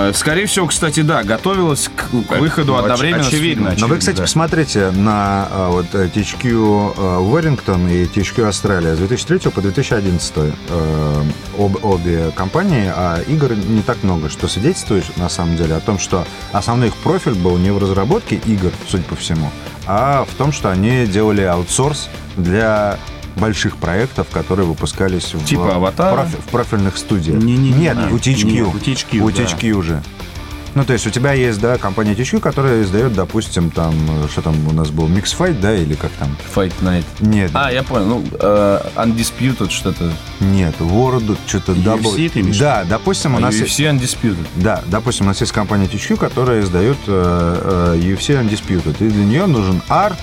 Э, 0.09 0.13
Скорее 0.15 0.47
всего, 0.47 0.67
кстати, 0.67 1.01
да, 1.01 1.23
готовилась 1.23 1.89
к, 1.95 2.09
к 2.27 2.39
выходу 2.39 2.73
Ну, 2.73 2.79
одновременно. 2.79 3.27
очевидно, 3.27 3.71
фильмом. 3.73 3.81
Но 3.81 3.87
вы, 3.89 3.99
кстати, 3.99 4.17
да. 4.17 4.23
посмотрите 4.23 4.91
на 4.93 5.47
а, 5.51 5.69
вот 5.71 5.87
э, 5.93 6.09
THQ 6.15 6.43
э, 6.43 7.01
Warrington 7.21 7.93
и 7.93 8.05
THQ 8.07 8.49
Австралия 8.49 8.95
с 8.95 8.99
2003 8.99 9.51
по 9.51 9.61
2011 9.61 10.33
э, 10.37 11.23
об- 11.59 11.85
обе 11.85 12.31
компании, 12.35 12.91
а 12.95 13.21
игр 13.29 13.53
не 13.55 13.83
так 13.83 14.03
много, 14.03 14.31
что 14.31 14.49
свидетельствует 14.49 15.05
на 15.19 15.29
самом 15.29 15.57
деле 15.59 15.75
о 15.75 15.81
том, 15.81 15.99
что 15.99 16.25
основной 16.53 16.89
их 16.89 16.95
профиль 16.97 17.35
был 17.35 17.59
не 17.59 17.71
в 17.71 17.79
разработке 17.79 18.37
игр, 18.47 18.71
судя 18.89 19.05
по 19.05 19.17
всему, 19.17 19.51
а 19.87 20.25
в 20.25 20.35
том, 20.37 20.51
что 20.53 20.71
они 20.71 21.05
делали 21.07 21.43
аутсорс 21.43 22.09
для 22.37 22.99
больших 23.41 23.77
проектов, 23.77 24.29
которые 24.31 24.67
выпускались 24.67 25.35
в, 25.35 25.45
Типа 25.45 25.75
«Аватара»? 25.77 26.15
профи- 26.23 26.37
в 26.47 26.51
профильных 26.51 26.97
студиях. 26.97 27.43
Не-не-не. 27.43 27.79
Нет, 27.79 27.97
у 28.13 28.17
THQ. 28.17 28.45
Нет, 28.45 28.67
у 28.67 28.79
THQ, 29.31 29.73
да. 29.73 29.79
Уже. 29.79 30.03
Ну, 30.77 30.85
то 30.85 30.93
есть 30.93 31.05
у 31.05 31.11
тебя 31.11 31.33
есть, 31.33 31.61
да, 31.61 31.79
компания 31.79 32.15
THQ, 32.15 32.39
которая 32.39 32.85
издает, 32.85 33.13
допустим, 33.13 33.71
там, 33.73 33.93
что 34.31 34.41
там 34.41 34.55
у 34.69 34.73
нас 34.73 34.91
был, 34.91 35.09
Mix 35.09 35.37
Fight, 35.37 35.59
да, 35.61 35.75
или 35.75 35.95
как 35.95 36.13
там? 36.13 36.37
Fight 36.55 36.73
Night. 36.81 37.05
Нет, 37.19 37.51
А, 37.55 37.73
я 37.73 37.83
понял. 37.83 38.07
Ну, 38.07 38.25
э, 38.39 38.81
Undisputed 38.95 39.69
что-то. 39.71 40.13
нет, 40.39 40.77
World, 40.79 41.37
что-то 41.49 41.73
UFC 41.73 41.83
Double. 41.83 42.29
ты 42.31 42.41
имеешь 42.41 42.57
в 42.57 42.61
Да, 42.61 42.85
допустим, 42.89 43.35
у 43.35 43.39
А 43.39 43.41
нас... 43.41 43.55
UFC 43.57 43.91
Undisputed. 43.93 44.47
Да, 44.55 44.83
допустим, 44.87 45.27
у 45.27 45.31
нас 45.31 45.41
есть 45.41 45.53
компания 45.53 45.87
THQ, 45.87 46.17
которая 46.17 46.61
издает 46.61 46.99
э, 47.09 47.97
э, 47.97 48.01
UFC 48.01 48.41
Undisputed, 48.41 48.95
и 49.05 49.11
для 49.11 49.25
нее 49.25 49.47
нужен 49.47 49.83
арт, 49.89 50.19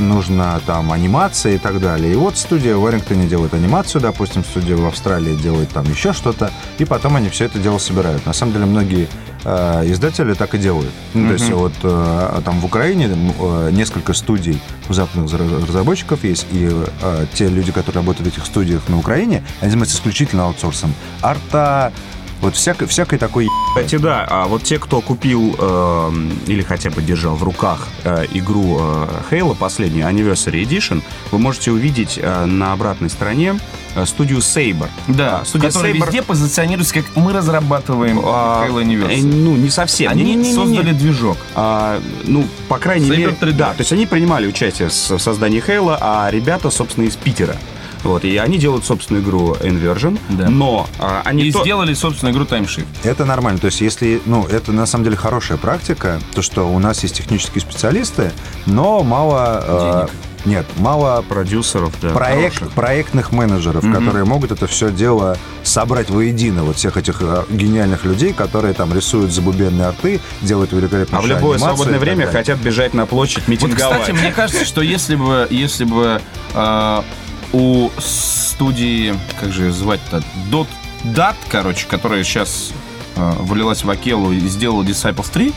нужна 0.00 0.60
там 0.66 0.92
анимация 0.92 1.54
и 1.54 1.58
так 1.58 1.80
далее. 1.80 2.12
И 2.12 2.16
вот 2.16 2.36
студия 2.36 2.76
в 2.76 2.80
Вашингтоне 2.80 3.26
делает 3.26 3.54
анимацию, 3.54 4.00
допустим, 4.00 4.44
студия 4.44 4.76
в 4.76 4.86
Австралии 4.86 5.34
делает 5.34 5.70
там 5.70 5.84
еще 5.90 6.12
что-то, 6.12 6.50
и 6.78 6.84
потом 6.84 7.16
они 7.16 7.28
все 7.28 7.46
это 7.46 7.58
дело 7.58 7.78
собирают. 7.78 8.24
На 8.26 8.32
самом 8.32 8.52
деле 8.52 8.66
многие 8.66 9.08
э, 9.44 9.82
издатели 9.86 10.34
так 10.34 10.54
и 10.54 10.58
делают. 10.58 10.90
Ну, 11.14 11.28
то 11.28 11.32
есть 11.34 11.50
вот 11.50 11.72
э, 11.82 12.40
там 12.44 12.60
в 12.60 12.64
Украине 12.64 13.10
э, 13.10 13.70
несколько 13.72 14.12
студий 14.12 14.60
у 14.88 14.92
западных 14.92 15.32
разработчиков 15.32 16.24
есть, 16.24 16.46
и 16.50 16.70
э, 17.02 17.26
те 17.34 17.48
люди, 17.48 17.72
которые 17.72 18.02
работают 18.02 18.28
в 18.28 18.32
этих 18.32 18.46
студиях 18.46 18.88
на 18.88 18.98
Украине, 18.98 19.44
они 19.60 19.70
занимаются 19.70 19.96
исключительно 19.96 20.44
аутсорсом. 20.46 20.94
Арта, 21.20 21.92
вот 22.42 22.56
всякой, 22.56 22.88
всякой 22.88 23.18
такой 23.18 23.48
Кстати, 23.68 23.96
да, 23.96 24.26
а 24.28 24.46
вот 24.46 24.64
те, 24.64 24.78
кто 24.78 25.00
купил 25.00 25.54
эм, 25.58 26.32
или 26.46 26.62
хотя 26.62 26.90
бы 26.90 27.00
держал 27.00 27.36
в 27.36 27.42
руках 27.44 27.88
э, 28.04 28.26
игру 28.32 28.78
э, 28.80 29.06
Halo, 29.30 29.56
последнюю 29.56 30.06
Anniversary 30.08 30.62
Edition, 30.64 31.02
вы 31.30 31.38
можете 31.38 31.70
увидеть 31.70 32.18
э, 32.20 32.44
на 32.44 32.72
обратной 32.72 33.10
стороне 33.10 33.58
э, 33.94 34.04
студию 34.06 34.40
Saber. 34.40 34.88
Да, 35.06 35.44
студия 35.44 35.68
который 35.70 35.92
Saber 35.92 36.06
везде 36.06 36.22
позиционируется 36.22 36.94
как 36.94 37.04
мы 37.14 37.32
разрабатываем 37.32 38.20
а, 38.24 38.66
Halo 38.66 38.80
э, 38.80 38.84
Universe. 38.84 39.22
ну, 39.24 39.56
не 39.56 39.70
совсем. 39.70 40.10
Они 40.10 40.24
Не-не-не-не. 40.24 40.54
создали 40.54 40.92
движок. 40.92 41.38
А, 41.54 42.00
ну, 42.24 42.44
по 42.68 42.78
крайней 42.78 43.08
Saber 43.08 43.16
мере, 43.16 43.36
3D. 43.40 43.52
да. 43.52 43.70
То 43.72 43.80
есть 43.80 43.92
они 43.92 44.06
принимали 44.06 44.46
участие 44.48 44.88
в 44.88 44.92
создании 45.18 45.62
Halo, 45.64 45.96
а 46.00 46.28
ребята, 46.30 46.70
собственно, 46.70 47.04
из 47.06 47.14
Питера. 47.14 47.56
Вот, 48.04 48.24
и 48.24 48.36
они 48.36 48.58
делают 48.58 48.84
собственную 48.84 49.22
игру 49.24 49.54
Inversion, 49.60 50.18
Да. 50.30 50.48
но 50.48 50.88
а, 50.98 51.22
они 51.24 51.44
И 51.44 51.52
то- 51.52 51.60
сделали 51.62 51.94
собственную 51.94 52.34
игру 52.34 52.44
Timeshift. 52.44 52.86
Это 53.04 53.24
нормально. 53.24 53.60
То 53.60 53.66
есть, 53.66 53.80
если, 53.80 54.20
ну, 54.26 54.44
это 54.46 54.72
на 54.72 54.86
самом 54.86 55.04
деле 55.04 55.16
хорошая 55.16 55.56
практика, 55.58 56.20
то, 56.34 56.42
что 56.42 56.68
у 56.68 56.78
нас 56.78 57.02
есть 57.02 57.16
технические 57.16 57.60
специалисты, 57.60 58.32
но 58.66 59.02
мало... 59.02 60.08
э, 60.08 60.08
Нет, 60.44 60.66
мало 60.78 61.22
Продюсеров, 61.28 61.92
да. 62.02 62.10
проект, 62.10 62.56
хороших. 62.56 62.74
проектных 62.74 63.30
менеджеров, 63.30 63.84
которые 63.92 64.24
могут 64.24 64.50
это 64.50 64.66
все 64.66 64.90
дело 64.90 65.38
собрать 65.62 66.10
воедино. 66.10 66.64
Вот 66.64 66.76
всех 66.78 66.96
этих 66.96 67.18
э, 67.22 67.44
гениальных 67.48 68.04
людей, 68.04 68.32
которые 68.32 68.74
там 68.74 68.92
рисуют 68.92 69.30
забубенные 69.30 69.86
арты, 69.86 70.18
делают 70.40 70.72
великолепные 70.72 71.16
А 71.20 71.22
в 71.22 71.26
любое 71.28 71.58
свободное 71.58 72.00
время 72.00 72.26
хотят 72.26 72.58
бежать 72.58 72.92
на 72.94 73.06
площадь, 73.06 73.44
Вот, 73.46 73.48
митинговать. 73.48 74.00
кстати, 74.00 74.16
мне 74.18 74.32
кажется, 74.32 74.64
что 74.64 74.80
если 74.82 75.14
бы, 75.14 75.46
если 75.50 75.84
бы 75.84 76.20
э, 76.54 77.02
у 77.52 77.90
студии, 77.98 79.14
как 79.40 79.52
же 79.52 79.64
ее 79.66 79.72
звать-то, 79.72 80.22
Dot, 80.50 80.68
Dot, 81.04 81.36
короче, 81.48 81.86
которая 81.86 82.24
сейчас 82.24 82.72
э, 83.16 83.32
влилась 83.40 83.84
в 83.84 83.90
Акелу 83.90 84.32
и 84.32 84.40
сделала 84.48 84.82
Disciples 84.82 85.30
3, 85.32 85.52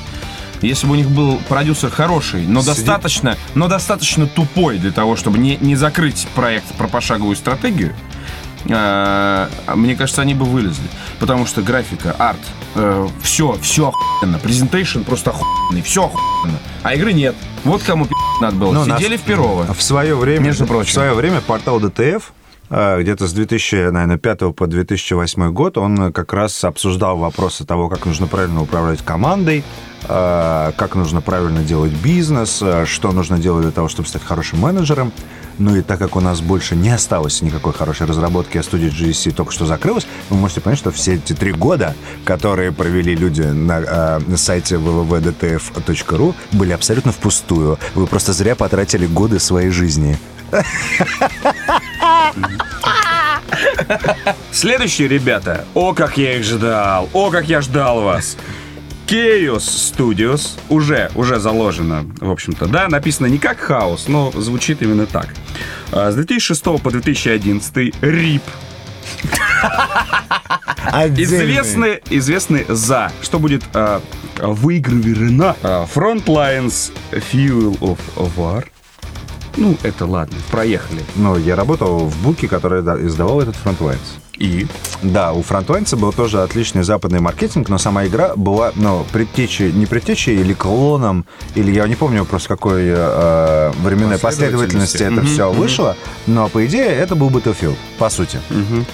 если 0.61 0.87
бы 0.87 0.93
у 0.93 0.95
них 0.95 1.09
был 1.09 1.37
продюсер 1.49 1.89
хороший, 1.89 2.45
но 2.47 2.61
Сидит- 2.61 2.75
достаточно, 2.75 3.37
но 3.53 3.67
достаточно 3.67 4.27
тупой 4.27 4.77
для 4.77 4.91
того, 4.91 5.15
чтобы 5.15 5.37
не, 5.37 5.57
не 5.57 5.75
закрыть 5.75 6.27
проект 6.35 6.67
про 6.75 6.87
пошаговую 6.87 7.35
стратегию, 7.35 7.93
мне 8.65 9.95
кажется, 9.95 10.21
они 10.21 10.33
бы 10.33 10.45
вылезли. 10.45 10.87
Потому 11.19 11.45
что 11.45 11.61
графика, 11.61 12.15
арт, 12.17 12.39
все, 13.21 13.57
все 13.61 13.89
охуенно. 13.89 14.39
Презентейшн 14.39 15.01
просто 15.01 15.31
охуенный, 15.31 15.81
все 15.81 16.05
охуенно. 16.05 16.57
А 16.83 16.93
игры 16.95 17.13
нет. 17.13 17.35
Вот 17.63 17.83
кому 17.83 18.07
надо 18.41 18.55
было. 18.57 18.71
Ну, 18.71 18.85
нас- 18.85 18.99
Сидели 18.99 19.17
в 19.17 19.21
Перово. 19.21 19.71
В 19.73 19.81
свое 19.81 20.15
время, 20.15 20.45
Между 20.45 20.65
прочим. 20.65 20.89
в 20.89 20.93
свое 20.93 21.13
время 21.13 21.41
портал 21.41 21.79
DTF 21.79 22.23
э, 22.69 23.01
где-то 23.01 23.27
с 23.27 23.33
2005 23.33 24.53
по 24.55 24.67
2008 24.67 25.51
год 25.51 25.77
он 25.77 26.11
как 26.11 26.33
раз 26.33 26.63
обсуждал 26.63 27.17
вопросы 27.17 27.65
того, 27.65 27.89
как 27.89 28.05
нужно 28.05 28.27
правильно 28.27 28.61
управлять 28.61 29.01
командой, 29.03 29.59
э, 29.59 29.63
как 30.07 30.95
нужно 30.95 31.21
правильно 31.21 31.63
делать 31.63 31.91
бизнес, 31.93 32.59
э, 32.61 32.85
что 32.85 33.11
нужно 33.11 33.37
делать 33.39 33.63
для 33.63 33.71
того, 33.71 33.87
чтобы 33.87 34.07
стать 34.07 34.23
хорошим 34.23 34.59
менеджером. 34.59 35.11
Ну 35.57 35.75
и 35.75 35.81
так 35.81 35.99
как 35.99 36.15
у 36.15 36.19
нас 36.19 36.41
больше 36.41 36.75
не 36.75 36.89
осталось 36.89 37.41
никакой 37.41 37.73
хорошей 37.73 38.07
разработки, 38.07 38.57
а 38.57 38.63
студия 38.63 38.89
GSC 38.89 39.31
только 39.31 39.51
что 39.51 39.65
закрылась, 39.65 40.05
вы 40.29 40.37
можете 40.37 40.61
понять, 40.61 40.79
что 40.79 40.91
все 40.91 41.15
эти 41.15 41.33
три 41.33 41.53
года, 41.53 41.95
которые 42.25 42.71
провели 42.71 43.15
люди 43.15 43.41
на, 43.41 43.79
э, 43.79 44.19
на 44.19 44.37
сайте 44.37 44.75
www.dtf.ru, 44.75 46.35
были 46.51 46.71
абсолютно 46.71 47.11
впустую. 47.11 47.79
Вы 47.93 48.07
просто 48.07 48.33
зря 48.33 48.55
потратили 48.55 49.05
годы 49.05 49.39
своей 49.39 49.69
жизни. 49.69 50.19
Следующие 54.51 55.07
ребята. 55.07 55.65
О, 55.73 55.93
как 55.93 56.17
я 56.17 56.37
их 56.37 56.43
ждал. 56.43 57.09
О, 57.13 57.29
как 57.29 57.45
я 57.47 57.61
ждал 57.61 58.01
вас. 58.01 58.37
Chaos 59.07 59.63
Studios 59.63 60.57
уже, 60.69 61.11
уже 61.15 61.39
заложено, 61.39 62.05
в 62.19 62.31
общем-то, 62.31 62.67
да, 62.67 62.87
написано 62.87 63.27
не 63.27 63.37
как 63.37 63.59
хаос, 63.59 64.07
но 64.07 64.31
звучит 64.31 64.81
именно 64.81 65.05
так. 65.05 65.27
А, 65.91 66.11
С 66.11 66.15
2006 66.15 66.63
по 66.81 66.91
2011 66.91 67.75
RIP 68.01 68.41
известны, 71.17 72.01
известны 72.09 72.65
за, 72.67 73.11
что 73.21 73.39
будет 73.39 73.63
а, 73.73 74.01
выгравировано 74.37 75.55
а, 75.61 75.87
Frontlines 75.93 76.91
Fuel 77.11 77.77
of 77.79 77.99
War. 78.35 78.65
Ну, 79.57 79.77
это 79.83 80.05
ладно, 80.05 80.37
проехали. 80.51 81.01
Ну, 81.15 81.37
я 81.37 81.55
работал 81.55 81.99
в 82.07 82.23
Буке, 82.23 82.47
который 82.47 82.81
да, 82.81 82.99
издавал 82.99 83.41
этот 83.41 83.55
Frontlines. 83.63 84.19
И? 84.37 84.67
Да, 85.01 85.33
у 85.33 85.41
Frontlines 85.41 85.95
был 85.95 86.11
тоже 86.11 86.41
отличный 86.41 86.83
западный 86.83 87.19
маркетинг, 87.19 87.69
но 87.69 87.77
сама 87.77 88.05
игра 88.05 88.33
была, 88.35 88.71
ну, 88.75 89.05
предтечей, 89.11 89.71
не 89.71 89.85
предтечей 89.85 90.35
или 90.37 90.53
клоном, 90.53 91.25
или 91.55 91.71
я 91.71 91.87
не 91.87 91.95
помню 91.95 92.25
просто 92.25 92.49
какой 92.49 92.83
э, 92.87 93.71
временной 93.81 94.17
последовательности 94.19 95.03
это 95.03 95.23
все 95.23 95.51
вышло, 95.51 95.95
но 96.27 96.47
по 96.49 96.65
идее 96.65 96.85
это 96.87 97.15
был 97.15 97.29
Battlefield, 97.29 97.75
по 97.97 98.09
сути. 98.09 98.39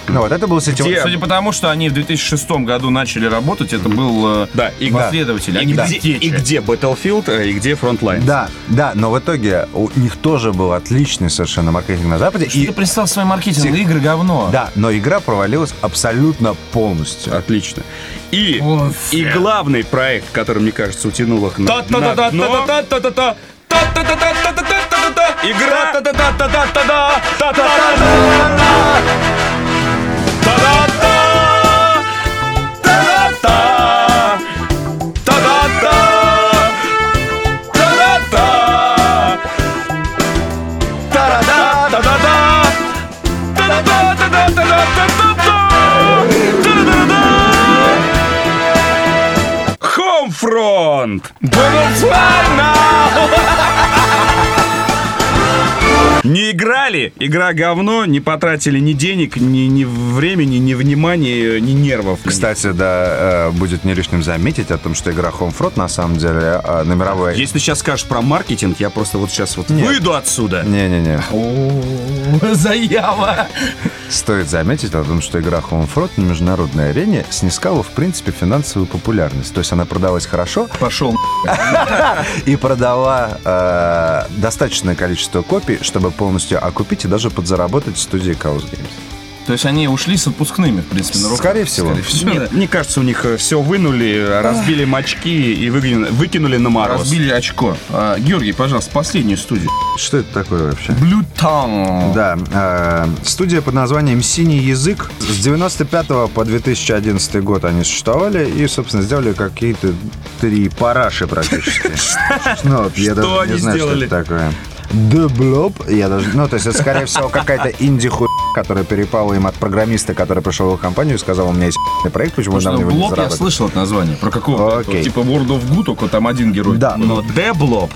Ну 0.08 0.20
вот 0.20 0.32
это 0.32 0.46
был 0.46 0.60
сетевой... 0.60 0.92
Где- 0.92 1.02
Судя 1.02 1.18
по 1.18 1.26
тому, 1.26 1.52
что 1.52 1.70
они 1.70 1.88
в 1.88 1.92
2006 1.94 2.50
году 2.50 2.90
начали 2.90 3.26
работать, 3.26 3.72
это 3.72 3.88
был 3.88 4.42
э, 4.44 4.46
Да, 4.54 4.70
и, 4.78 4.90
последователь, 4.90 5.58
а 5.58 5.62
и 5.62 5.66
не 5.66 5.72
где, 5.72 5.96
и 5.96 6.30
где 6.30 6.58
Battlefield, 6.58 7.24
э, 7.28 7.48
и 7.48 7.52
где 7.54 7.72
Frontline. 7.72 8.24
Да, 8.24 8.48
да, 8.68 8.92
но 8.94 9.10
в 9.10 9.18
итоге 9.18 9.68
у 9.74 9.88
них 9.96 10.16
тоже 10.16 10.52
был 10.52 10.72
отличный 10.72 11.30
совершенно 11.30 11.72
маркетинг 11.72 12.06
на 12.06 12.18
Западе. 12.18 12.48
Что 12.48 12.58
И, 12.58 12.66
ты 12.66 12.72
представил 12.72 13.08
свой 13.08 13.24
маркетинг? 13.24 13.74
Игры 13.74 14.00
говно. 14.00 14.48
да, 14.52 14.70
но 14.74 14.92
игра 14.92 15.20
провалилась 15.32 15.74
абсолютно 15.80 16.54
полностью. 16.72 17.34
Отлично. 17.34 17.82
И, 18.32 18.60
О, 18.62 18.92
и 19.12 19.24
главный 19.24 19.82
проект, 19.82 20.30
который, 20.30 20.62
мне 20.62 20.72
кажется, 20.72 21.08
утянул 21.08 21.46
их 21.46 21.56
на, 21.56 21.76
на 21.76 21.82
дно. 21.82 23.36
Игра 25.42 25.92
Don't 50.72 51.20
Trump 51.20 52.56
now! 52.56 53.81
Не 56.24 56.52
играли, 56.52 57.12
игра 57.18 57.52
говно, 57.52 58.04
не 58.04 58.20
потратили 58.20 58.78
ни 58.78 58.92
денег, 58.92 59.36
ни, 59.36 59.66
ни 59.66 59.84
времени, 59.84 60.56
ни 60.56 60.74
внимания, 60.74 61.60
ни 61.60 61.72
нервов. 61.72 62.20
Кстати, 62.24 62.72
да, 62.72 63.48
э, 63.48 63.50
будет 63.50 63.84
не 63.84 63.94
лишним 63.94 64.22
заметить 64.22 64.70
о 64.70 64.78
том, 64.78 64.94
что 64.94 65.10
игра 65.10 65.30
Homefront 65.30 65.72
на 65.76 65.88
самом 65.88 66.16
деле 66.16 66.60
э, 66.62 66.82
на 66.84 66.92
мировой... 66.92 67.36
Если 67.36 67.58
сейчас 67.58 67.80
скажешь 67.80 68.06
про 68.06 68.22
маркетинг, 68.22 68.78
я 68.78 68.90
просто 68.90 69.18
вот 69.18 69.30
сейчас 69.30 69.56
вот 69.56 69.68
Нет. 69.70 69.86
выйду 69.86 70.14
отсюда. 70.14 70.62
Не-не-не. 70.64 71.20
Заява. 72.54 73.48
Стоит 74.08 74.48
заметить 74.48 74.94
о 74.94 75.02
том, 75.02 75.22
что 75.22 75.40
игра 75.40 75.58
Homefront 75.58 76.10
на 76.18 76.24
международной 76.24 76.90
арене 76.90 77.24
снискала, 77.30 77.82
в 77.82 77.88
принципе, 77.88 78.30
финансовую 78.30 78.86
популярность. 78.86 79.52
То 79.54 79.58
есть 79.58 79.72
она 79.72 79.86
продалась 79.86 80.26
хорошо 80.26 80.68
Пошел. 80.78 81.16
и 82.46 82.56
продала 82.56 83.38
э, 83.44 84.26
достаточное 84.36 84.94
количество 84.94 85.42
копий, 85.42 85.78
чтобы 85.82 86.11
полностью 86.12 86.64
окупить 86.64 87.04
и 87.04 87.08
даже 87.08 87.30
подзаработать 87.30 87.96
в 87.96 88.00
студии 88.00 88.32
Chaos 88.32 88.64
Games. 88.70 88.88
То 89.46 89.52
есть 89.54 89.66
они 89.66 89.88
ушли 89.88 90.16
с 90.16 90.28
отпускными, 90.28 90.82
в 90.82 90.86
принципе, 90.86 91.18
на 91.18 91.24
руках. 91.24 91.38
Скорее 91.38 91.64
всего. 91.64 91.88
Скорее 91.88 92.02
всего, 92.04 92.30
да. 92.30 92.38
Нет, 92.42 92.52
мне 92.52 92.68
кажется, 92.68 93.00
у 93.00 93.02
них 93.02 93.26
все 93.38 93.60
вынули, 93.60 94.24
разбили 94.40 94.84
мочки 94.84 95.28
и 95.28 95.68
выкинули, 95.68 96.10
выкинули 96.10 96.56
на 96.58 96.70
мороз. 96.70 97.00
Разбили 97.00 97.30
очко. 97.30 97.76
А, 97.90 98.18
Георгий, 98.20 98.52
пожалуйста, 98.52 98.92
последнюю 98.92 99.36
студию. 99.38 99.68
Что 99.98 100.18
это 100.18 100.32
такое 100.32 100.70
вообще? 100.70 100.92
Blue 100.92 101.24
Tongue. 101.36 102.14
Да, 102.14 102.38
э, 102.52 103.08
студия 103.24 103.62
под 103.62 103.74
названием 103.74 104.22
«Синий 104.22 104.58
язык». 104.60 105.10
С 105.18 105.38
95 105.38 106.28
по 106.32 106.44
2011 106.44 107.42
год 107.42 107.64
они 107.64 107.82
существовали 107.82 108.48
и, 108.48 108.68
собственно, 108.68 109.02
сделали 109.02 109.32
какие-то 109.32 109.92
три 110.40 110.68
параши 110.68 111.26
практически. 111.26 111.90
Ну, 112.64 112.84
вот 112.84 112.96
я 112.96 113.12
Что 113.12 113.22
даже 113.22 113.40
они 113.40 113.52
не 113.54 113.58
знаю, 113.58 113.76
что 113.78 113.86
сделали? 113.88 114.06
это 114.06 114.22
такое. 114.22 114.52
Blob, 114.92 115.92
я 115.92 116.08
даже, 116.08 116.30
ну, 116.34 116.48
то 116.48 116.54
есть 116.54 116.66
это, 116.66 116.76
скорее 116.78 117.06
всего, 117.06 117.28
какая-то 117.28 117.72
инди 117.84 118.08
хуй, 118.08 118.28
которая 118.54 118.84
перепала 118.84 119.32
им 119.34 119.46
от 119.46 119.54
программиста, 119.54 120.14
который 120.14 120.42
пришел 120.42 120.70
в 120.70 120.74
их 120.74 120.80
компанию 120.80 121.16
и 121.16 121.18
сказал, 121.18 121.48
у 121.48 121.52
меня 121.52 121.66
есть 121.66 121.78
проект, 122.12 122.34
почему 122.34 122.56
Потому 122.56 122.78
нам 122.78 122.80
его 122.80 122.90
не 122.92 122.98
Блок 122.98 123.16
я 123.16 123.30
слышал 123.30 123.68
это 123.68 123.76
название. 123.76 124.16
Про 124.16 124.30
какого? 124.30 124.78
Окей. 124.78 125.04
Типа 125.04 125.20
World 125.20 125.48
of 125.48 125.70
Goo, 125.70 125.84
только 125.84 126.08
там 126.08 126.26
один 126.26 126.52
герой. 126.52 126.76
Да, 126.76 126.96
Но 126.96 127.22
Деблоп. 127.22 127.90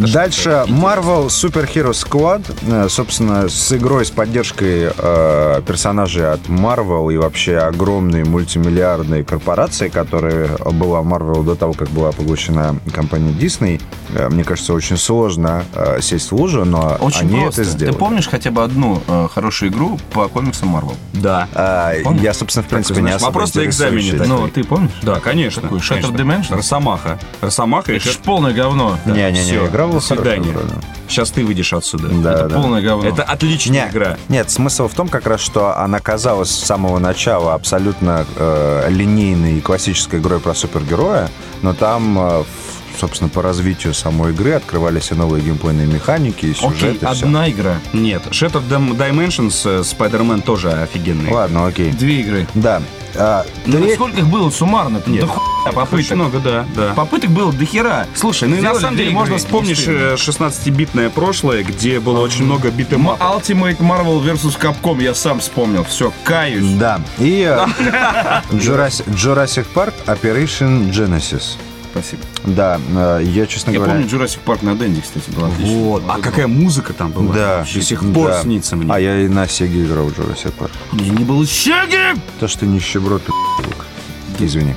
Дальше 0.00 0.64
Marvel 0.66 1.26
Super 1.26 1.68
Hero 1.72 1.90
Squad, 1.90 2.44
э, 2.66 2.88
собственно, 2.88 3.48
с 3.48 3.72
игрой, 3.72 4.04
с 4.04 4.10
поддержкой 4.10 4.90
э, 4.96 5.62
персонажей 5.66 6.30
от 6.30 6.40
Marvel 6.48 7.12
и 7.12 7.16
вообще 7.16 7.58
огромной 7.58 8.24
мультимиллиардной 8.24 9.22
корпорации, 9.22 9.88
которая 9.88 10.48
была 10.58 11.00
Marvel 11.00 11.44
до 11.44 11.54
того, 11.54 11.74
как 11.74 11.90
была 11.90 12.10
поглощена 12.10 12.76
компанией 12.92 13.34
Disney. 13.34 13.80
Э, 14.14 14.28
мне 14.28 14.42
кажется, 14.42 14.74
очень 14.74 14.96
сложно 14.96 15.64
э, 15.74 16.00
сесть 16.00 16.23
но 16.64 16.96
Очень 17.00 17.20
они 17.22 17.40
просто. 17.42 17.62
это 17.62 17.70
сделали. 17.70 17.92
Ты 17.92 17.98
помнишь 17.98 18.28
хотя 18.28 18.50
бы 18.50 18.62
одну 18.62 19.02
э, 19.06 19.28
хорошую 19.32 19.70
игру 19.70 19.98
по 20.12 20.28
комиксам 20.28 20.74
Marvel? 20.76 20.94
Да. 21.12 21.48
А, 21.54 21.92
Помнишь? 22.02 22.22
я, 22.22 22.34
собственно, 22.34 22.64
в 22.64 22.68
принципе, 22.68 22.96
не 22.96 23.02
знаешь, 23.02 23.16
особо 23.16 23.30
вопрос 23.32 23.54
на 23.54 23.64
экзамене 23.64 24.12
такой. 24.12 24.26
Ну, 24.26 24.48
ты 24.48 24.64
помнишь? 24.64 24.90
Да, 25.02 25.20
конечно. 25.20 25.62
Какой? 25.62 25.78
Shattered 25.78 26.16
конечно. 26.16 26.52
Dimensions? 26.52 26.56
Росомаха. 26.56 27.18
Росомаха 27.40 27.92
и 27.92 27.96
Это 27.96 28.08
ж 28.08 28.12
Шат- 28.12 28.22
полное 28.22 28.52
говно. 28.52 28.98
Не-не-не, 29.06 29.66
игра 29.66 29.86
была 29.86 30.00
правда. 30.00 30.74
Сейчас 31.08 31.30
ты 31.30 31.44
выйдешь 31.44 31.72
отсюда. 31.72 32.08
Да, 32.08 32.32
Это 32.32 32.48
да. 32.48 32.56
полное 32.56 32.82
говно. 32.82 33.08
Это 33.08 33.22
отличная 33.22 33.84
Не, 33.86 33.90
игра. 33.92 34.16
Нет, 34.28 34.50
смысл 34.50 34.88
в 34.88 34.94
том 34.94 35.08
как 35.08 35.26
раз, 35.26 35.40
что 35.40 35.78
она 35.78 36.00
казалась 36.00 36.50
с 36.50 36.64
самого 36.64 36.98
начала 36.98 37.54
абсолютно 37.54 38.26
э, 38.36 38.86
линейной 38.88 39.58
и 39.58 39.60
классической 39.60 40.20
игрой 40.20 40.40
про 40.40 40.54
супергероя, 40.54 41.30
но 41.62 41.74
там 41.74 42.18
э, 42.18 42.42
в 42.42 42.63
собственно, 42.98 43.28
по 43.30 43.42
развитию 43.42 43.94
самой 43.94 44.32
игры 44.32 44.52
открывались 44.52 45.10
и 45.10 45.14
новые 45.14 45.42
геймплейные 45.42 45.86
механики, 45.86 46.46
и 46.46 46.52
Окей, 46.52 46.70
сюжет, 46.70 46.94
и 46.94 46.98
всё. 46.98 47.08
одна 47.26 47.50
игра. 47.50 47.76
Нет, 47.92 48.22
Shattered 48.30 48.68
Dim- 48.68 48.96
Dimensions, 48.96 49.62
э, 49.64 49.80
Spider-Man 49.82 50.42
тоже 50.42 50.70
офигенный. 50.72 51.30
Ладно, 51.32 51.66
окей. 51.66 51.90
Две 51.92 52.20
игры. 52.20 52.46
Да. 52.54 52.82
А, 53.16 53.44
Ну, 53.64 53.78
тре- 53.80 53.94
сколько 53.94 54.18
их 54.18 54.26
было 54.26 54.50
суммарно? 54.50 55.00
Нет. 55.06 55.20
Да 55.20 55.26
хуя 55.28 55.44
Очень 55.66 55.74
попыток. 55.76 56.16
много, 56.16 56.38
да, 56.40 56.66
да. 56.74 56.94
Попыток 56.94 57.30
было 57.30 57.52
до 57.52 57.64
хера. 57.64 58.08
Слушай, 58.14 58.48
ну 58.48 58.56
и 58.56 58.60
на 58.60 58.74
самом 58.74 58.96
деле 58.96 59.10
игры, 59.12 59.20
можно 59.20 59.34
э, 59.36 60.16
16-битное 60.16 61.10
прошлое, 61.10 61.62
где 61.62 62.00
было 62.00 62.18
очень 62.20 62.44
много 62.44 62.70
битэм 62.72 63.08
М- 63.08 63.16
Ultimate 63.20 63.78
Marvel 63.78 64.20
vs. 64.20 64.58
Capcom, 64.58 65.00
я 65.00 65.14
сам 65.14 65.38
вспомнил. 65.38 65.84
Все, 65.84 66.12
каюсь. 66.24 66.72
Да. 66.72 67.00
И 67.18 67.42
э, 67.48 67.64
Jurassic, 68.50 69.06
Jurassic 69.14 69.66
Park 69.72 69.94
Operation 70.06 70.90
Genesis. 70.90 71.56
Спасибо. 71.94 72.22
Да, 72.44 72.80
э, 72.96 73.22
я, 73.24 73.46
честно 73.46 73.70
Я 73.70 73.78
говоря... 73.78 73.92
помню, 73.92 74.08
Jurassic 74.08 74.40
Park 74.44 74.64
на 74.64 74.74
Денде, 74.74 75.00
кстати, 75.00 75.30
была 75.30 75.46
отличная. 75.46 75.76
Вот. 75.76 76.02
А 76.08 76.18
какая 76.18 76.48
музыка 76.48 76.92
там 76.92 77.12
была? 77.12 77.32
Да. 77.32 77.66
До 77.72 77.82
сих 77.82 78.00
пор 78.12 78.30
да. 78.30 78.42
снится 78.42 78.74
мне. 78.74 78.92
А 78.92 78.98
я 78.98 79.20
и 79.20 79.28
на 79.28 79.46
Сеге 79.46 79.84
играл 79.84 80.08
в 80.08 80.18
Jurassic 80.18 80.52
Park. 80.58 80.72
Я 80.92 81.10
не 81.10 81.22
был 81.22 81.46
щеги! 81.46 82.20
То, 82.40 82.48
что 82.48 82.66
нищеброд, 82.66 83.22
ты. 83.24 84.44
Извини. 84.44 84.74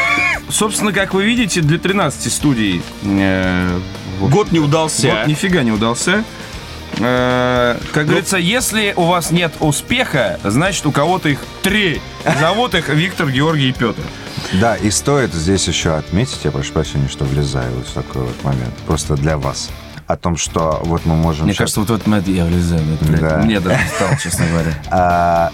Собственно, 0.48 0.94
как 0.94 1.12
вы 1.12 1.26
видите, 1.26 1.60
для 1.60 1.78
13 1.78 2.32
студий 2.32 2.80
э, 3.02 3.78
Год 4.22 4.50
не 4.50 4.58
удался. 4.58 5.10
год 5.10 5.26
нифига 5.26 5.62
не 5.64 5.72
удался. 5.72 6.24
Э, 6.98 7.78
как 7.92 8.06
говорится, 8.06 8.38
если 8.38 8.94
у 8.96 9.04
вас 9.04 9.30
нет 9.30 9.52
успеха, 9.60 10.40
значит 10.42 10.86
у 10.86 10.92
кого-то 10.92 11.28
их 11.28 11.40
три. 11.62 12.00
Зовут 12.40 12.74
их 12.74 12.88
Виктор, 12.88 13.30
Георгий 13.30 13.68
и 13.68 13.72
Петр. 13.72 14.02
Да, 14.60 14.76
и 14.76 14.90
стоит 14.90 15.32
здесь 15.34 15.66
еще 15.66 15.94
отметить, 15.96 16.38
я 16.44 16.50
прошу 16.50 16.72
прощения, 16.72 17.08
что 17.08 17.24
влезаю 17.24 17.74
вот 17.74 17.86
в 17.86 17.92
такой 17.92 18.22
вот 18.22 18.44
момент, 18.44 18.74
просто 18.86 19.16
для 19.16 19.36
вас, 19.36 19.70
о 20.06 20.16
том, 20.16 20.36
что 20.36 20.80
вот 20.84 21.06
мы 21.06 21.16
можем... 21.16 21.44
Мне 21.44 21.54
щас- 21.54 21.58
кажется, 21.58 21.80
вот 21.80 21.90
в 21.90 21.94
этот 21.94 22.06
момент 22.06 22.28
я 22.28 22.44
влезаю. 22.44 22.82
Да. 23.20 23.38
Мне 23.38 23.58
даже 23.60 23.80
стало, 23.96 24.16
честно 24.16 24.46
говоря. 24.46 25.50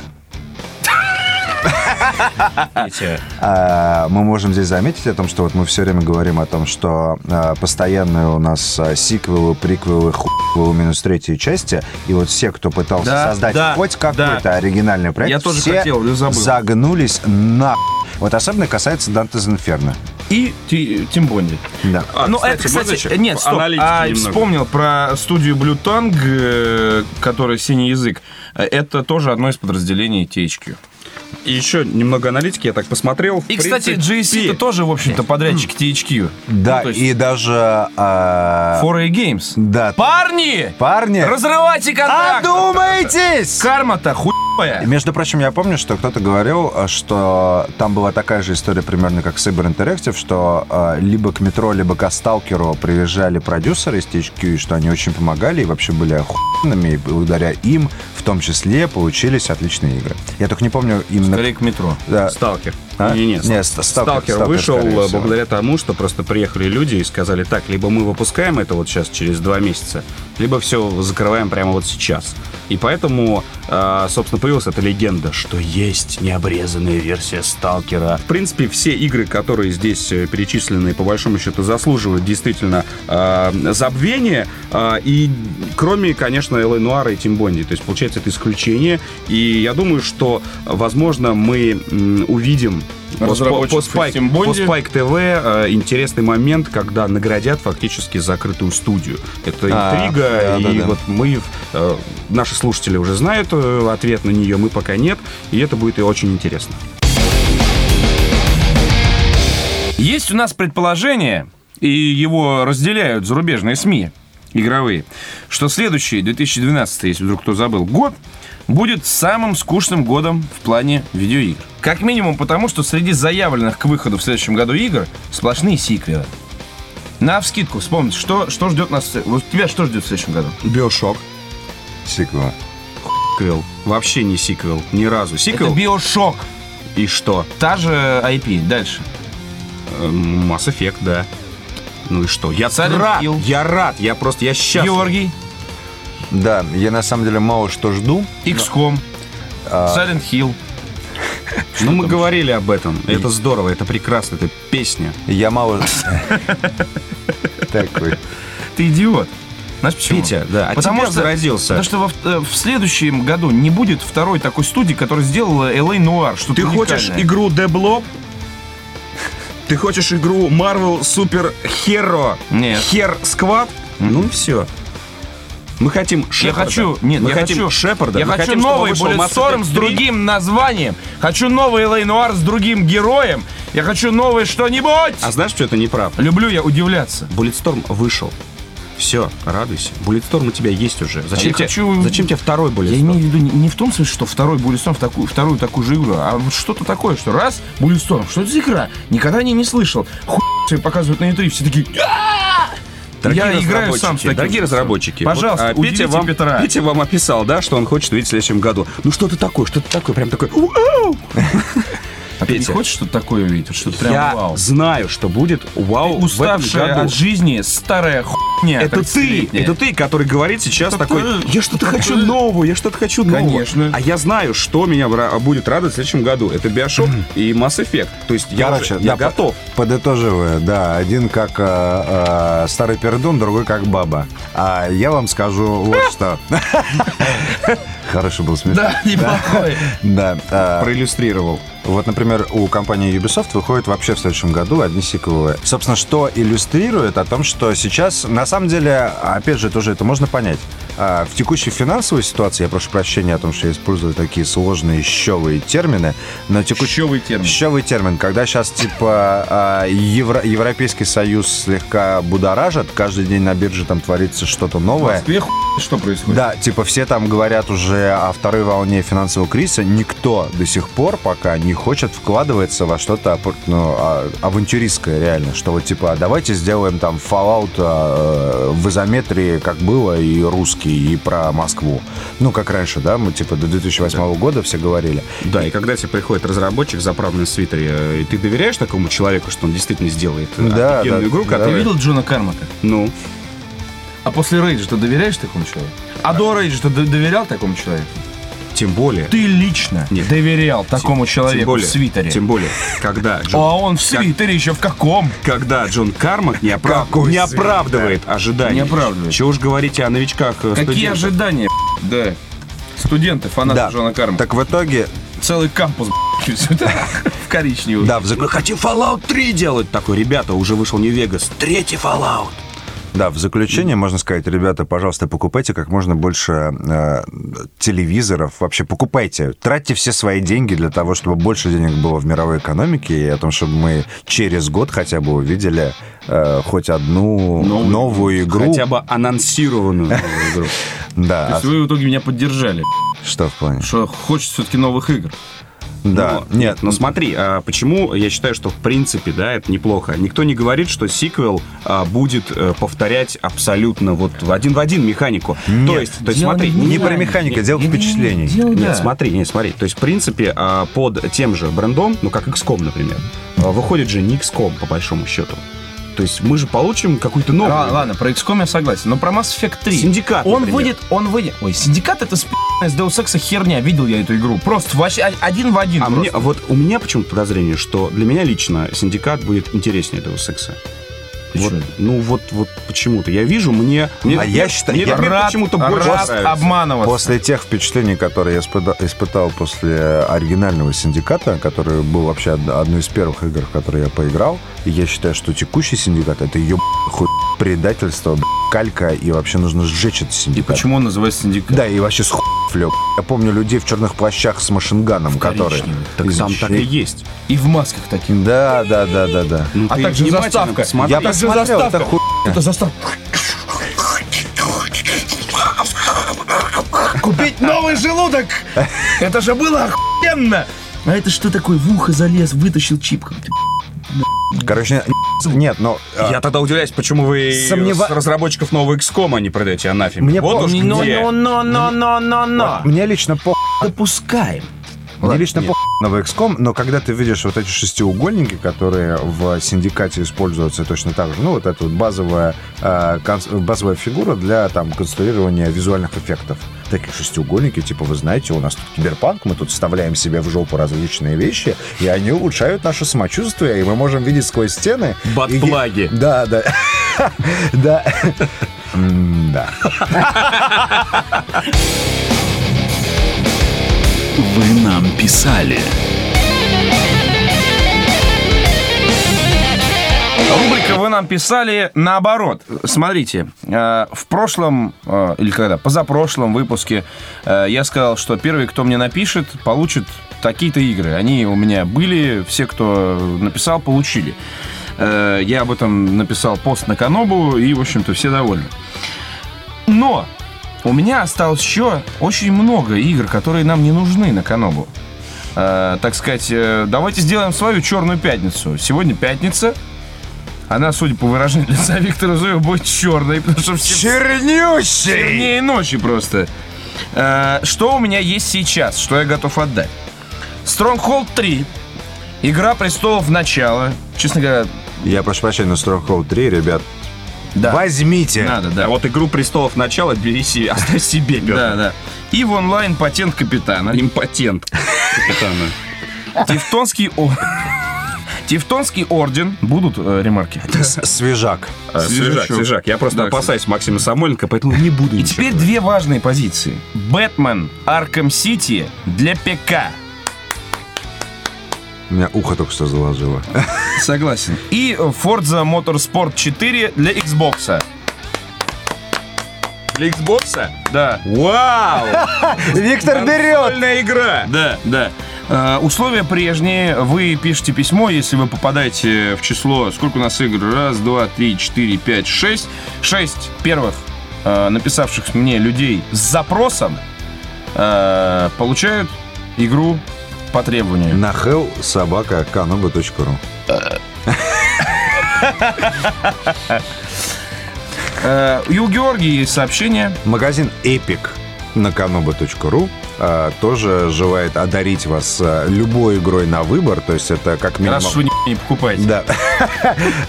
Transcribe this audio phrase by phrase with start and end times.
[3.40, 6.66] А, мы можем здесь заметить о том, что вот мы все время говорим о том,
[6.66, 12.52] что а, постоянные у нас а, сиквелы, приквелы, хуевы минус третьей части, и вот все,
[12.52, 14.54] кто пытался Да, создать да, хоть какой-то да.
[14.56, 17.76] оригинальный проект, Я тоже все хотел, загнулись на...
[18.18, 19.94] Вот особенно касается Dante's Inferno.
[20.28, 21.58] И Ти- Тим Бонди.
[21.84, 22.04] Да.
[22.14, 23.58] А, ну, кстати, это, кстати, еще нет, стоп.
[23.60, 23.68] А,
[24.06, 24.14] немного?
[24.14, 28.22] вспомнил про студию Blue Tongue, э, которая «Синий язык».
[28.54, 30.76] Э, Это тоже одно из подразделений THQ.
[31.44, 33.42] И еще немного аналитики, я так посмотрел.
[33.48, 36.28] И, кстати, принципе, GSC-то тоже, в общем-то, подрядчик THQ.
[36.48, 37.88] Да, Ну, то есть и даже...
[37.96, 39.52] 4A Games.
[39.56, 39.92] Да.
[39.96, 40.72] Парни!
[40.78, 42.44] Парни, Разрывайте контракт!
[42.46, 43.58] одумайтесь!
[43.58, 44.14] Карма-то
[44.60, 44.86] хуевая.
[44.86, 49.22] Между прочим, я помню, что кто-то говорил, э, что там была такая же история примерно
[49.22, 54.06] как с Cyber Interactive, что э, либо к метро, либо к Сталкеру приезжали продюсеры из
[54.06, 58.40] THQ, и что они очень помогали и вообще были охуенными, и благодаря им в том
[58.40, 60.14] числе получились отличные игры.
[60.38, 61.36] Я только не помню именно...
[61.36, 61.96] Скорее к метро.
[62.06, 62.74] Да, Сталкер.
[63.00, 63.14] А?
[63.14, 66.96] Не, не, Не, Сталкер, ст- Сталкер, Сталкер, вышел э, благодаря тому, что просто приехали люди
[66.96, 70.04] и сказали, так, либо мы выпускаем это вот сейчас через два месяца,
[70.38, 72.34] либо все закрываем прямо вот сейчас.
[72.68, 78.18] И поэтому, э, собственно, появилась эта легенда, что есть необрезанная версия Сталкера.
[78.22, 82.84] В принципе, все игры, которые здесь э, перечислены, по большому счету, заслуживают действительно
[83.72, 84.46] забвения.
[85.04, 85.30] и
[85.76, 87.64] кроме, конечно, Элэй Нуара и Тим Бонди.
[87.64, 89.00] То есть, получается, это исключение.
[89.28, 91.80] И я думаю, что, возможно, мы
[92.28, 92.82] увидим
[93.18, 99.18] по, по, по Spike, по Spike TV э, интересный момент, когда наградят фактически закрытую студию.
[99.44, 100.86] Это А, интрига, да, и да, да.
[100.86, 101.40] вот мы,
[101.72, 101.96] э,
[102.30, 105.18] наши слушатели уже знают э, ответ на нее, мы пока нет,
[105.50, 106.74] и это будет и очень интересно.
[109.98, 111.46] Есть у нас предположение,
[111.80, 114.10] и его разделяют зарубежные СМИ
[114.52, 115.04] игровые,
[115.48, 118.14] что следующий, 2012, если вдруг кто забыл, год
[118.74, 121.60] будет самым скучным годом в плане видеоигр.
[121.80, 126.24] Как минимум потому, что среди заявленных к выходу в следующем году игр сплошные сиквелы.
[127.20, 129.14] На вскидку вспомните, что, что ждет нас...
[129.26, 130.48] Вот тебя что ждет в следующем году?
[130.64, 131.16] Биошок.
[132.06, 132.52] Сиквел.
[133.38, 133.62] Сиквел.
[133.84, 134.82] Вообще не сиквел.
[134.92, 135.34] Ни разу.
[135.34, 135.74] Это Сиквел?
[135.74, 136.36] Биошок.
[136.96, 137.46] И что?
[137.58, 137.90] Та же
[138.24, 138.66] IP.
[138.66, 139.00] Дальше.
[139.98, 141.26] Э, Mass Effect, да.
[142.08, 142.52] Ну и что?
[142.52, 143.22] Я Silent рад.
[143.22, 143.40] Hill.
[143.44, 144.00] Я рад.
[144.00, 144.84] Я просто, я счастлив.
[144.92, 145.30] Георгий.
[146.30, 148.24] Да, я на самом деле мало что жду.
[148.44, 148.98] XCOM.
[149.70, 150.54] Silent Hill.
[151.80, 153.00] Ну, мы говорили об этом.
[153.06, 155.12] Это здорово, это прекрасно, это песня.
[155.26, 155.80] Я мало...
[157.72, 158.16] Такой.
[158.76, 159.28] Ты идиот.
[159.80, 160.20] Знаешь почему?
[160.20, 161.68] Петя, да, от Потому что, заразился.
[161.74, 165.96] Потому что во- э, в следующем году не будет второй такой студии, которая сделала LA
[165.98, 166.36] Noir.
[166.38, 168.04] Что Ты хочешь игру Деблоп?
[169.68, 171.54] Ты хочешь игру Marvel Super
[171.86, 172.36] Hero?
[172.50, 172.78] Нет.
[172.80, 173.70] Хер Сквад?
[174.00, 174.66] Ну и все.
[175.80, 176.64] Мы хотим Я Шепарда.
[176.64, 178.18] хочу, нет, мы я хотим хочу, Шепарда.
[178.18, 179.74] я мы хочу хотим, новый Effect с 3.
[179.74, 180.94] другим названием.
[181.20, 183.42] Хочу новый Noir с другим героем.
[183.72, 185.14] Я хочу новое что-нибудь.
[185.22, 186.12] А знаешь, что это не прав?
[186.18, 187.26] Люблю я удивляться.
[187.34, 188.30] Bulletstorm вышел.
[188.98, 189.88] Все, радуйся.
[190.04, 191.22] Bulletstorm у тебя есть уже.
[191.22, 193.00] Зачем, я тебе, хочу- зачем тебе второй Я Bulletstorm?
[193.00, 195.86] имею в виду не, не в том смысле, что второй Bulletstorm в такую, вторую такую
[195.86, 198.90] же игру, а вот что-то такое, что раз, Bulletstorm, что это за игра?
[199.08, 200.06] Никогда не, не слышал.
[200.26, 201.86] Хуй показывают на E3, все такие...
[203.22, 204.36] Дорогие я играю сам с таким.
[204.36, 206.60] Дорогие разработчики, Пожалуйста, вот, а, Петя, вам, Петра.
[206.60, 208.86] Петя вам описал, да, что он хочет увидеть в следующем году.
[209.04, 210.50] Ну что-то такое, что-то такое, прям такое.
[212.40, 213.74] А ты не Петя, хочешь что-то такое увидеть?
[213.76, 214.56] Что-то прям я вау.
[214.56, 217.00] знаю, что будет вау в этом Уставшая году.
[217.02, 218.80] от жизни старая хуйня.
[218.82, 219.62] Это ты, 30-летняя.
[219.62, 221.48] это ты, который говорит сейчас Это такой, ты.
[221.48, 223.40] я что-то хочу нового, я что-то хочу нового.
[223.46, 223.90] Конечно.
[223.94, 226.50] А я знаю, что меня будет радовать в следующем году.
[226.50, 228.08] Это Bioshock и Mass Effect.
[228.26, 229.54] То есть я, Короче, уже- я да, готов.
[229.76, 234.26] по- Подытоживая, да, один как э, э, старый пердун, другой как баба.
[234.54, 236.38] А я вам скажу вот что.
[238.12, 238.82] Хороший был смешно.
[238.82, 239.76] Да, неплохой.
[240.02, 240.36] Да.
[240.50, 241.60] а, Проиллюстрировал.
[241.84, 245.56] Вот, например, у компании Ubisoft выходит вообще в следующем году одни сиквелы.
[245.64, 250.26] Собственно, что иллюстрирует о том, что сейчас, на самом деле, опять же, тоже это можно
[250.26, 250.58] понять.
[250.98, 255.02] А, В текущей финансовой ситуации, я прошу прощения о том, что я использую такие сложные
[255.02, 256.14] щевые термины,
[256.48, 256.94] но текущий...
[256.96, 257.46] Щевый термин.
[257.46, 263.84] Щевый термин, когда сейчас, типа, а, Евро- Европейский Союз слегка будоражит, каждый день на бирже
[263.84, 265.14] там творится что-то В новое.
[265.14, 266.36] Москве хуй что происходит?
[266.36, 269.82] Да, типа все там говорят уже о второй волне финансового кризиса.
[269.82, 275.54] Никто до сих пор пока не хочет вкладываться во что-то ну, а- авантюристское реально.
[275.54, 281.16] Что вот типа давайте сделаем там Fallout э, в изометрии, как было, и русский, и
[281.16, 282.00] про Москву.
[282.38, 285.22] Ну, как раньше, да, мы типа до 2008 года все говорили.
[285.44, 289.66] Да, и когда тебе приходит разработчик, заправленный в свитере, и ты доверяешь такому человеку, что
[289.66, 291.48] он действительно сделает Да, офигенную да, игру, да.
[291.50, 291.76] Ты которая...
[291.76, 292.64] видел Джона Кармака?
[292.82, 293.10] Ну,
[294.24, 295.92] А после Рейджа ты доверяешь такому человеку?
[296.22, 298.06] А до Рейджа ты доверял такому человеку?
[298.80, 299.26] Тем более...
[299.26, 300.26] Ты лично Нет.
[300.28, 302.30] доверял такому тем человеку более, в свитере?
[302.30, 302.70] Тем более,
[303.02, 305.30] когда Джон, А он в свитере еще в каком?
[305.42, 308.76] когда Джон Кармак не, оправ- не оправдывает ожиданий.
[308.76, 309.32] Не оправдывает.
[309.34, 311.12] Чего уж говорить о новичках э, Какие студентах.
[311.24, 311.68] ожидания?
[312.02, 312.34] Да.
[312.96, 313.90] Студенты, фанаты Да.
[313.90, 314.38] Джона Кармака.
[314.44, 315.06] Так в итоге,
[315.42, 316.08] Целый кампус
[316.46, 318.06] в коричневый.
[318.06, 319.90] да, в зак- Мы хотим Fallout 3 делать.
[319.90, 321.50] Такой, ребята, уже вышел Нью-Вегас.
[321.58, 322.48] Третий Fallout.
[323.14, 327.22] Да, в заключение можно сказать, ребята, пожалуйста, покупайте как можно больше э,
[327.78, 328.54] телевизоров.
[328.60, 333.18] Вообще покупайте, тратьте все свои деньги для того, чтобы больше денег было в мировой экономике
[333.18, 335.92] и о том, чтобы мы через год хотя бы увидели
[336.28, 338.68] э, хоть одну новую, игру.
[338.68, 340.66] Хотя бы анонсированную новую игру.
[341.16, 342.84] Да, То есть а вы в итоге меня поддержали,
[343.24, 343.82] что в плане?
[343.82, 345.32] что хочется все-таки новых игр.
[346.02, 350.14] Да, Но- нет, но смотри, а почему я считаю, что в принципе, да, это неплохо.
[350.16, 355.06] Никто не говорит, что сиквел а, будет э, повторять абсолютно вот в один в один
[355.06, 355.58] механику.
[355.86, 358.42] то есть, то есть смотри, не не Нет, про механику, нет, дело нет, впечатлений.
[358.44, 358.94] нет, дело, Нет, да.
[358.94, 359.72] смотри, нет, смотри.
[359.72, 363.16] То есть, в принципе, а, под тем же брендом, ну, как XCOM, например,
[363.58, 365.54] а, выходит же не XCOM, по большому счету.
[366.20, 367.74] То есть мы же получим какую-то новую.
[367.74, 369.96] Ла- Ладно, про XCOM я согласен, но про Mass Effect 3.
[370.00, 370.74] Синдикат, Он например.
[370.74, 371.54] выйдет, он выйдет.
[371.62, 373.80] Ой, Синдикат это спи***ная с Deus Ex херня.
[373.80, 374.58] Видел я эту игру.
[374.62, 376.02] Просто вообще один в один.
[376.02, 376.20] А просто.
[376.20, 380.36] мне, вот у меня почему-то подозрение, что для меня лично Синдикат будет интереснее этого
[381.54, 383.30] Вот, ну вот, вот почему-то.
[383.30, 386.52] Я вижу, мне, мне, А я считаю- мне я рад, почему-то больше рад нравится.
[386.52, 387.10] обманываться.
[387.10, 393.00] После тех впечатлений, которые я испыта- испытал после оригинального синдиката, который был вообще од- одной
[393.00, 396.76] из первых игр, в которые я поиграл, и я считаю, что текущий синдикат это ее
[397.08, 397.26] хуй
[397.58, 400.66] предательство, б***ь, калька, и вообще нужно сжечь этот И синдикат.
[400.68, 401.76] почему он называется Синдикат?
[401.76, 402.40] Да, и вообще с хуй.
[403.16, 405.82] Я помню людей в черных плащах с машинганом, которые...
[406.16, 407.24] Так там так и есть.
[407.48, 408.44] И в масках таких.
[408.44, 409.66] Да, да, да, да, да.
[409.74, 410.82] Ну, А также заставка.
[410.82, 411.12] посмотри.
[411.14, 411.96] Я так же посмотрел, заставка.
[411.96, 412.20] это хуй.
[412.46, 413.08] Это заставка.
[417.22, 418.46] Купить новый желудок!
[419.20, 420.66] Это же было охуенно!
[421.06, 421.76] А это что такое?
[421.78, 423.24] В ухо залез, вытащил чип.
[424.66, 425.04] Короче,
[425.46, 425.98] нет, но...
[426.18, 430.26] а, Я тогда удивляюсь, почему вы Сомнева- с разработчиков нового XCOM не продаете анафеме.
[430.30, 431.20] Мне вот по- уж Но, где.
[431.20, 432.80] но, но, но, но, но, но.
[432.84, 433.54] Мне лично по...
[433.82, 434.64] Допускаем.
[435.20, 440.22] Мне лично по новый XCOM, но когда ты видишь вот эти шестиугольники, которые в синдикате
[440.22, 444.92] используются точно так же, ну, вот эта вот базовая, э, конс- базовая фигура для там
[444.92, 446.56] конструирования визуальных эффектов.
[446.90, 450.76] Такие шестиугольники, типа, вы знаете, у нас тут киберпанк, мы тут вставляем себе в жопу
[450.76, 455.14] различные вещи, и они улучшают наше самочувствие, и мы можем видеть сквозь стены.
[455.36, 456.06] Бат-плаги.
[456.06, 456.62] И- Да, да.
[457.72, 458.04] Да.
[458.94, 459.68] Да.
[464.56, 465.78] Вы нам писали.
[470.58, 472.62] Рубрика «Вы нам писали» наоборот.
[472.84, 477.04] Смотрите, э, в прошлом, э, или когда, позапрошлом выпуске
[477.44, 480.04] э, я сказал, что первый, кто мне напишет, получит
[480.42, 481.12] такие-то игры.
[481.14, 484.34] Они у меня были, все, кто написал, получили.
[484.98, 488.66] Я об этом написал пост на Канобу, и, в общем-то, все довольны.
[489.86, 490.26] Но
[490.84, 494.86] у меня осталось еще очень много игр, которые нам не нужны на Канобу.
[495.56, 498.78] Э, так сказать, э, давайте сделаем свою черную пятницу.
[498.78, 499.74] Сегодня пятница.
[500.70, 505.10] Она, судя по выражению лица Виктора Зуева, будет черной, потому что все Чернющий!
[505.10, 506.46] чернее ночи просто.
[507.12, 509.90] Э, что у меня есть сейчас, что я готов отдать?
[510.64, 511.64] Stronghold 3.
[512.42, 513.92] Игра престолов начало.
[514.16, 514.66] Честно говоря,
[515.04, 516.82] Я прошу прощения, но Stronghold 3, ребят,
[517.56, 517.72] да.
[517.72, 518.44] возьмите.
[518.44, 518.84] Надо, да.
[518.84, 521.56] А вот игру престолов начала бери себе, оставь себе, Петр.
[521.56, 521.92] Да, да.
[522.30, 523.90] И в онлайн патент капитана.
[523.92, 526.46] Импотент капитана.
[526.46, 527.32] Тевтонский о...
[528.50, 529.56] Тевтонский орден.
[529.62, 530.60] Будут э, ремарки?
[530.82, 531.68] Свежак.
[531.94, 532.86] А, Свежак, свежак.
[532.88, 535.68] Я просто Да, опасаюсь Максима Самойленко, поэтому не буду И теперь говорить.
[535.68, 536.76] две важные позиции.
[536.94, 539.92] Бэтмен Арком Сити для ПК.
[542.10, 543.40] У меня ухо только что заложило.
[544.02, 544.56] Согласен.
[544.72, 547.80] И Forza Motorsport 4 для Xbox.
[549.94, 550.68] Для Xbox?
[550.92, 551.20] Да.
[551.24, 552.06] Вау!
[552.74, 554.46] Виктор Консольная игра!
[554.48, 555.12] Да, да.
[555.50, 557.00] Э, условия прежние.
[557.00, 559.90] Вы пишете письмо, если вы попадаете в число...
[559.90, 560.64] Сколько у нас игр?
[560.72, 562.68] Раз, два, три, четыре, пять, шесть.
[563.02, 563.94] Шесть первых
[564.44, 566.96] э, написавших мне людей с запросом
[567.74, 569.10] э, получают
[569.56, 569.98] игру
[570.52, 571.16] по требованию.
[571.16, 573.36] На hell собака каноба.ру.
[578.68, 580.12] И у Георгия есть сообщение.
[580.24, 581.20] Магазин Epic
[581.74, 582.88] на а,
[583.60, 587.00] тоже желает одарить вас а, любой игрой на выбор.
[587.00, 588.00] То есть это как минимум...
[588.14, 589.02] Вы не, не покупаете.
[589.02, 589.24] Да.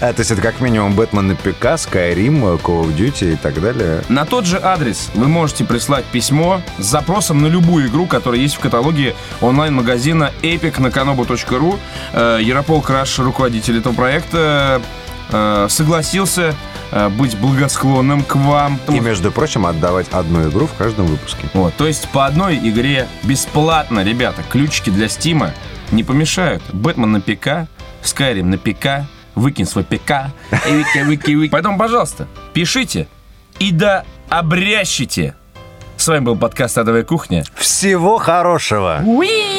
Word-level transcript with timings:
То 0.00 0.14
есть 0.18 0.30
это 0.30 0.42
как 0.42 0.60
минимум 0.60 0.94
Бэтмен 0.94 1.28
на 1.28 1.34
ПК, 1.34 1.64
Skyrim, 1.76 2.60
Call 2.60 2.84
of 2.84 2.96
Duty 2.96 3.32
и 3.34 3.36
так 3.36 3.60
далее. 3.60 4.02
На 4.08 4.26
тот 4.26 4.44
же 4.44 4.60
адрес 4.62 5.10
вы 5.14 5.28
можете 5.28 5.64
прислать 5.64 6.04
письмо 6.06 6.60
с 6.78 6.84
запросом 6.84 7.42
на 7.42 7.46
любую 7.46 7.88
игру, 7.88 8.06
которая 8.06 8.40
есть 8.40 8.56
в 8.56 8.60
каталоге 8.60 9.14
онлайн-магазина 9.40 10.32
epic 10.42 10.80
на 10.80 10.88
kanobu.ru. 10.88 11.78
Э, 12.12 12.38
Яропол 12.42 12.82
Краш, 12.82 13.18
руководитель 13.18 13.78
этого 13.78 13.94
проекта, 13.94 14.82
э, 15.30 15.66
согласился 15.70 16.42
э, 16.42 16.71
быть 17.10 17.36
благосклонным 17.38 18.22
к 18.22 18.36
вам. 18.36 18.78
И, 18.88 19.00
между 19.00 19.32
прочим, 19.32 19.66
отдавать 19.66 20.08
одну 20.10 20.48
игру 20.48 20.66
в 20.66 20.74
каждом 20.74 21.06
выпуске. 21.06 21.48
Вот, 21.54 21.74
то 21.74 21.86
есть 21.86 22.08
по 22.10 22.26
одной 22.26 22.56
игре 22.56 23.08
бесплатно, 23.22 24.00
ребята, 24.04 24.42
ключики 24.50 24.90
для 24.90 25.08
Стима 25.08 25.52
не 25.90 26.04
помешают. 26.04 26.62
Бэтмен 26.72 27.12
на 27.12 27.20
ПК, 27.20 27.68
Skyrim 28.02 28.44
на 28.44 28.58
ПК, 28.58 29.08
выкинь 29.34 29.66
свой 29.66 29.84
ПК, 29.84 30.32
и 30.68 30.72
выки, 30.72 30.98
выки, 31.04 31.30
выки. 31.32 31.50
Поэтому, 31.50 31.78
пожалуйста, 31.78 32.26
пишите 32.52 33.08
и 33.58 33.70
да 33.70 34.04
обрящите. 34.28 35.34
С 35.96 36.08
вами 36.08 36.24
был 36.24 36.36
подкаст 36.36 36.76
«Адовая 36.78 37.04
кухня». 37.04 37.44
Всего 37.54 38.18
хорошего! 38.18 39.02
Уи! 39.04 39.51